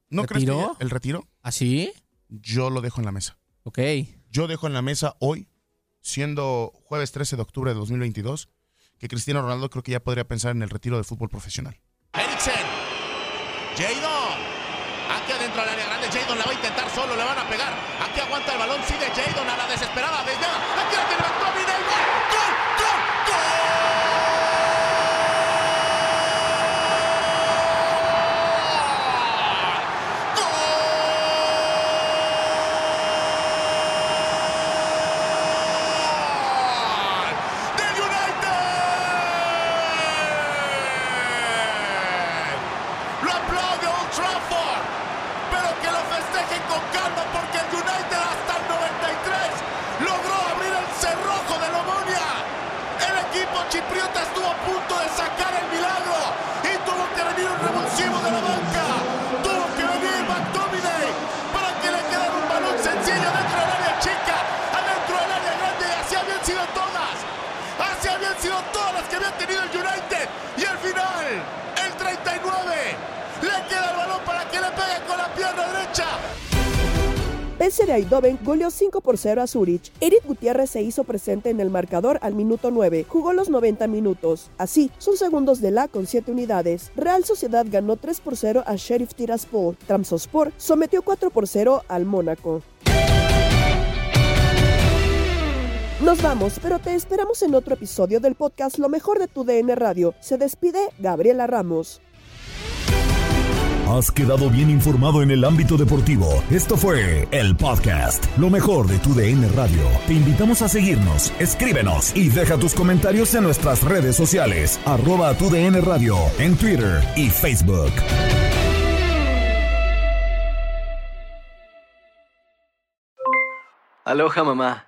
¿no 0.10 0.23
¿Retiró? 0.23 0.56
crees 0.56 0.78
que 0.78 0.84
el 0.84 0.89
retiro? 0.89 1.28
¿Así? 1.41 1.91
Yo 2.28 2.69
lo 2.69 2.82
dejo 2.82 2.99
en 2.99 3.06
la 3.06 3.12
mesa. 3.12 3.38
Ok. 3.63 3.80
Yo 4.30 4.47
dejo 4.47 4.67
en 4.67 4.73
la 4.73 4.82
mesa 4.82 5.15
hoy, 5.19 5.47
siendo 6.02 6.71
jueves 6.84 7.12
13 7.12 7.38
de 7.38 7.41
octubre 7.41 7.71
de 7.71 7.80
2022, 7.80 8.49
que 9.03 9.09
Cristiano 9.09 9.41
Ronaldo 9.41 9.69
creo 9.69 9.83
que 9.83 9.91
ya 9.91 9.99
podría 9.99 10.25
pensar 10.25 10.51
en 10.55 10.61
el 10.63 10.69
retiro 10.69 10.95
del 10.95 11.03
fútbol 11.03 11.27
profesional. 11.27 11.77
Eriksen. 12.13 12.53
Jadon. 13.75 14.39
Aquí 15.11 15.31
adentro 15.33 15.59
del 15.61 15.71
área 15.71 15.85
grande. 15.87 16.07
Jadon 16.07 16.37
la 16.39 16.45
va 16.45 16.51
a 16.51 16.53
intentar 16.53 16.89
solo. 16.89 17.13
Le 17.17 17.23
van 17.25 17.37
a 17.37 17.43
pegar. 17.49 17.73
Aquí 18.01 18.21
aguanta 18.21 18.53
el 18.53 18.59
balón. 18.59 18.79
Sigue 18.87 19.07
Jadon 19.11 19.49
a 19.49 19.57
la 19.57 19.67
desesperada. 19.67 20.23
Desde 20.23 20.45
aquí 20.45 20.95
la 20.95 21.07
tiene 21.09 21.21
McTominay. 21.21 21.83
¡Gol! 22.31 22.53
¡Del 37.77 37.95
United! 38.03 38.53
Lo 43.23 43.31
aplaude 43.31 43.87
Old 43.87 44.11
Trafford, 44.11 44.83
pero 45.51 45.69
que 45.81 45.89
lo 45.95 46.01
festejen 46.11 46.61
con 46.67 46.81
calma 46.91 47.23
porque 47.31 47.57
el 47.63 47.69
United 47.71 48.19
hasta 48.19 48.53
el 48.59 48.63
93 48.67 50.03
logró 50.03 50.35
abrir 50.53 50.73
el 50.75 50.87
cerrojo 50.99 51.53
de 51.63 51.67
Lomonia. 51.71 52.27
El 52.99 53.15
equipo 53.31 53.57
chipriota 53.69 54.23
estuvo 54.23 54.47
a 54.47 54.57
punto 54.67 54.93
de 54.99 55.07
sacar 55.15 55.53
el 55.55 55.67
milagro 55.71 56.19
y 56.67 56.71
tuvo 56.83 57.03
que 57.15 57.23
venir 57.31 57.47
un 57.47 57.59
revulsivo 57.63 58.17
de 58.19 58.31
la 58.31 58.41
banca. 58.43 58.85
Tuvo 59.43 59.65
que 59.75 59.83
venir 59.87 60.19
McTominay 60.27 61.09
para 61.55 61.69
que 61.79 61.89
le 61.95 62.01
quedara 62.11 62.35
un 62.35 62.47
balón 62.49 62.77
sencillo 62.77 63.29
dentro 63.33 63.57
del 63.63 63.71
área 63.71 63.93
chica, 64.03 64.35
adentro 64.77 65.15
del 65.15 65.31
área 65.31 65.53
grande 65.57 65.85
y 65.89 65.93
así 65.95 66.13
habían 66.15 66.43
sido 66.45 66.63
todas. 66.75 67.15
Así 67.73 68.07
habían 68.07 68.37
sido 68.37 68.57
todas 68.71 68.93
las 68.93 69.05
que 69.09 69.15
había 69.15 69.33
tenido 69.45 69.63
el 69.63 69.69
United. 69.69 70.29
Y 70.58 70.65
al 70.65 70.77
final, 70.77 71.25
el 71.86 71.97
39, 71.97 72.75
le 73.41 73.67
queda 73.69 73.91
el 73.91 73.97
balón 73.97 74.21
para 74.25 74.49
que 74.49 74.58
le 74.58 74.67
pegue 74.67 75.08
con 75.08 75.17
la 75.17 75.34
pierna 75.34 75.67
derecha. 75.67 76.06
PSV 77.60 77.91
Eindhoven 77.91 78.39
goleó 78.43 78.69
5 78.69 79.01
por 79.01 79.17
0 79.17 79.41
a 79.41 79.47
Zurich. 79.47 79.91
Eric 80.01 80.25
Gutiérrez 80.25 80.71
se 80.71 80.82
hizo 80.82 81.03
presente 81.03 81.49
en 81.49 81.60
el 81.60 81.69
marcador 81.69 82.19
al 82.21 82.36
minuto 82.36 82.71
9. 82.71 83.06
Jugó 83.08 83.32
los 83.32 83.49
90 83.49 83.88
minutos. 83.88 84.49
Así, 84.58 84.91
son 84.97 85.17
segundos 85.17 85.62
de 85.62 85.71
la 85.71 85.88
con 85.88 86.08
7 86.08 86.32
unidades. 86.32 86.91
Real 86.95 87.23
Sociedad 87.23 87.65
ganó 87.69 87.95
3 87.95 88.19
por 88.21 88.36
0 88.36 88.63
a 88.65 88.75
Sheriff 88.75 89.13
Tiraspol. 89.13 89.77
Trabzonspor 89.88 90.51
sometió 90.58 91.03
4 91.03 91.29
por 91.29 91.47
0 91.47 91.84
al 91.88 92.06
Mónaco. 92.06 92.63
Nos 96.01 96.21
vamos, 96.21 96.60
pero 96.62 96.79
te 96.79 96.95
esperamos 96.95 97.41
en 97.43 97.56
otro 97.56 97.75
episodio 97.75 98.19
del 98.19 98.36
podcast 98.36 98.77
Lo 98.77 98.89
mejor 98.89 99.19
de 99.19 99.27
tu 99.27 99.43
DN 99.43 99.73
Radio. 99.75 100.13
Se 100.19 100.38
despide 100.38 100.79
Gabriela 100.99 101.47
Ramos. 101.47 102.01
Has 103.88 104.12
quedado 104.12 104.49
bien 104.49 104.69
informado 104.69 105.21
en 105.21 105.29
el 105.29 105.43
ámbito 105.43 105.77
deportivo. 105.77 106.43
Esto 106.49 106.77
fue 106.77 107.27
el 107.32 107.56
podcast, 107.56 108.25
lo 108.38 108.49
mejor 108.49 108.88
de 108.88 108.97
tu 108.97 109.13
DN 109.13 109.47
Radio. 109.49 109.84
Te 110.08 110.13
invitamos 110.13 110.62
a 110.62 110.69
seguirnos, 110.69 111.32
escríbenos 111.39 112.15
y 112.15 112.29
deja 112.29 112.58
tus 112.58 112.73
comentarios 112.73 113.36
en 113.36 113.43
nuestras 113.43 113.84
redes 113.84 114.15
sociales, 114.15 114.79
arroba 114.86 115.34
tu 115.38 115.49
DN 115.49 115.79
Radio, 115.82 116.15
en 116.39 116.56
Twitter 116.58 117.03
y 117.15 117.29
Facebook. 117.29 117.91
Aloha 124.06 124.43
mamá, 124.43 124.88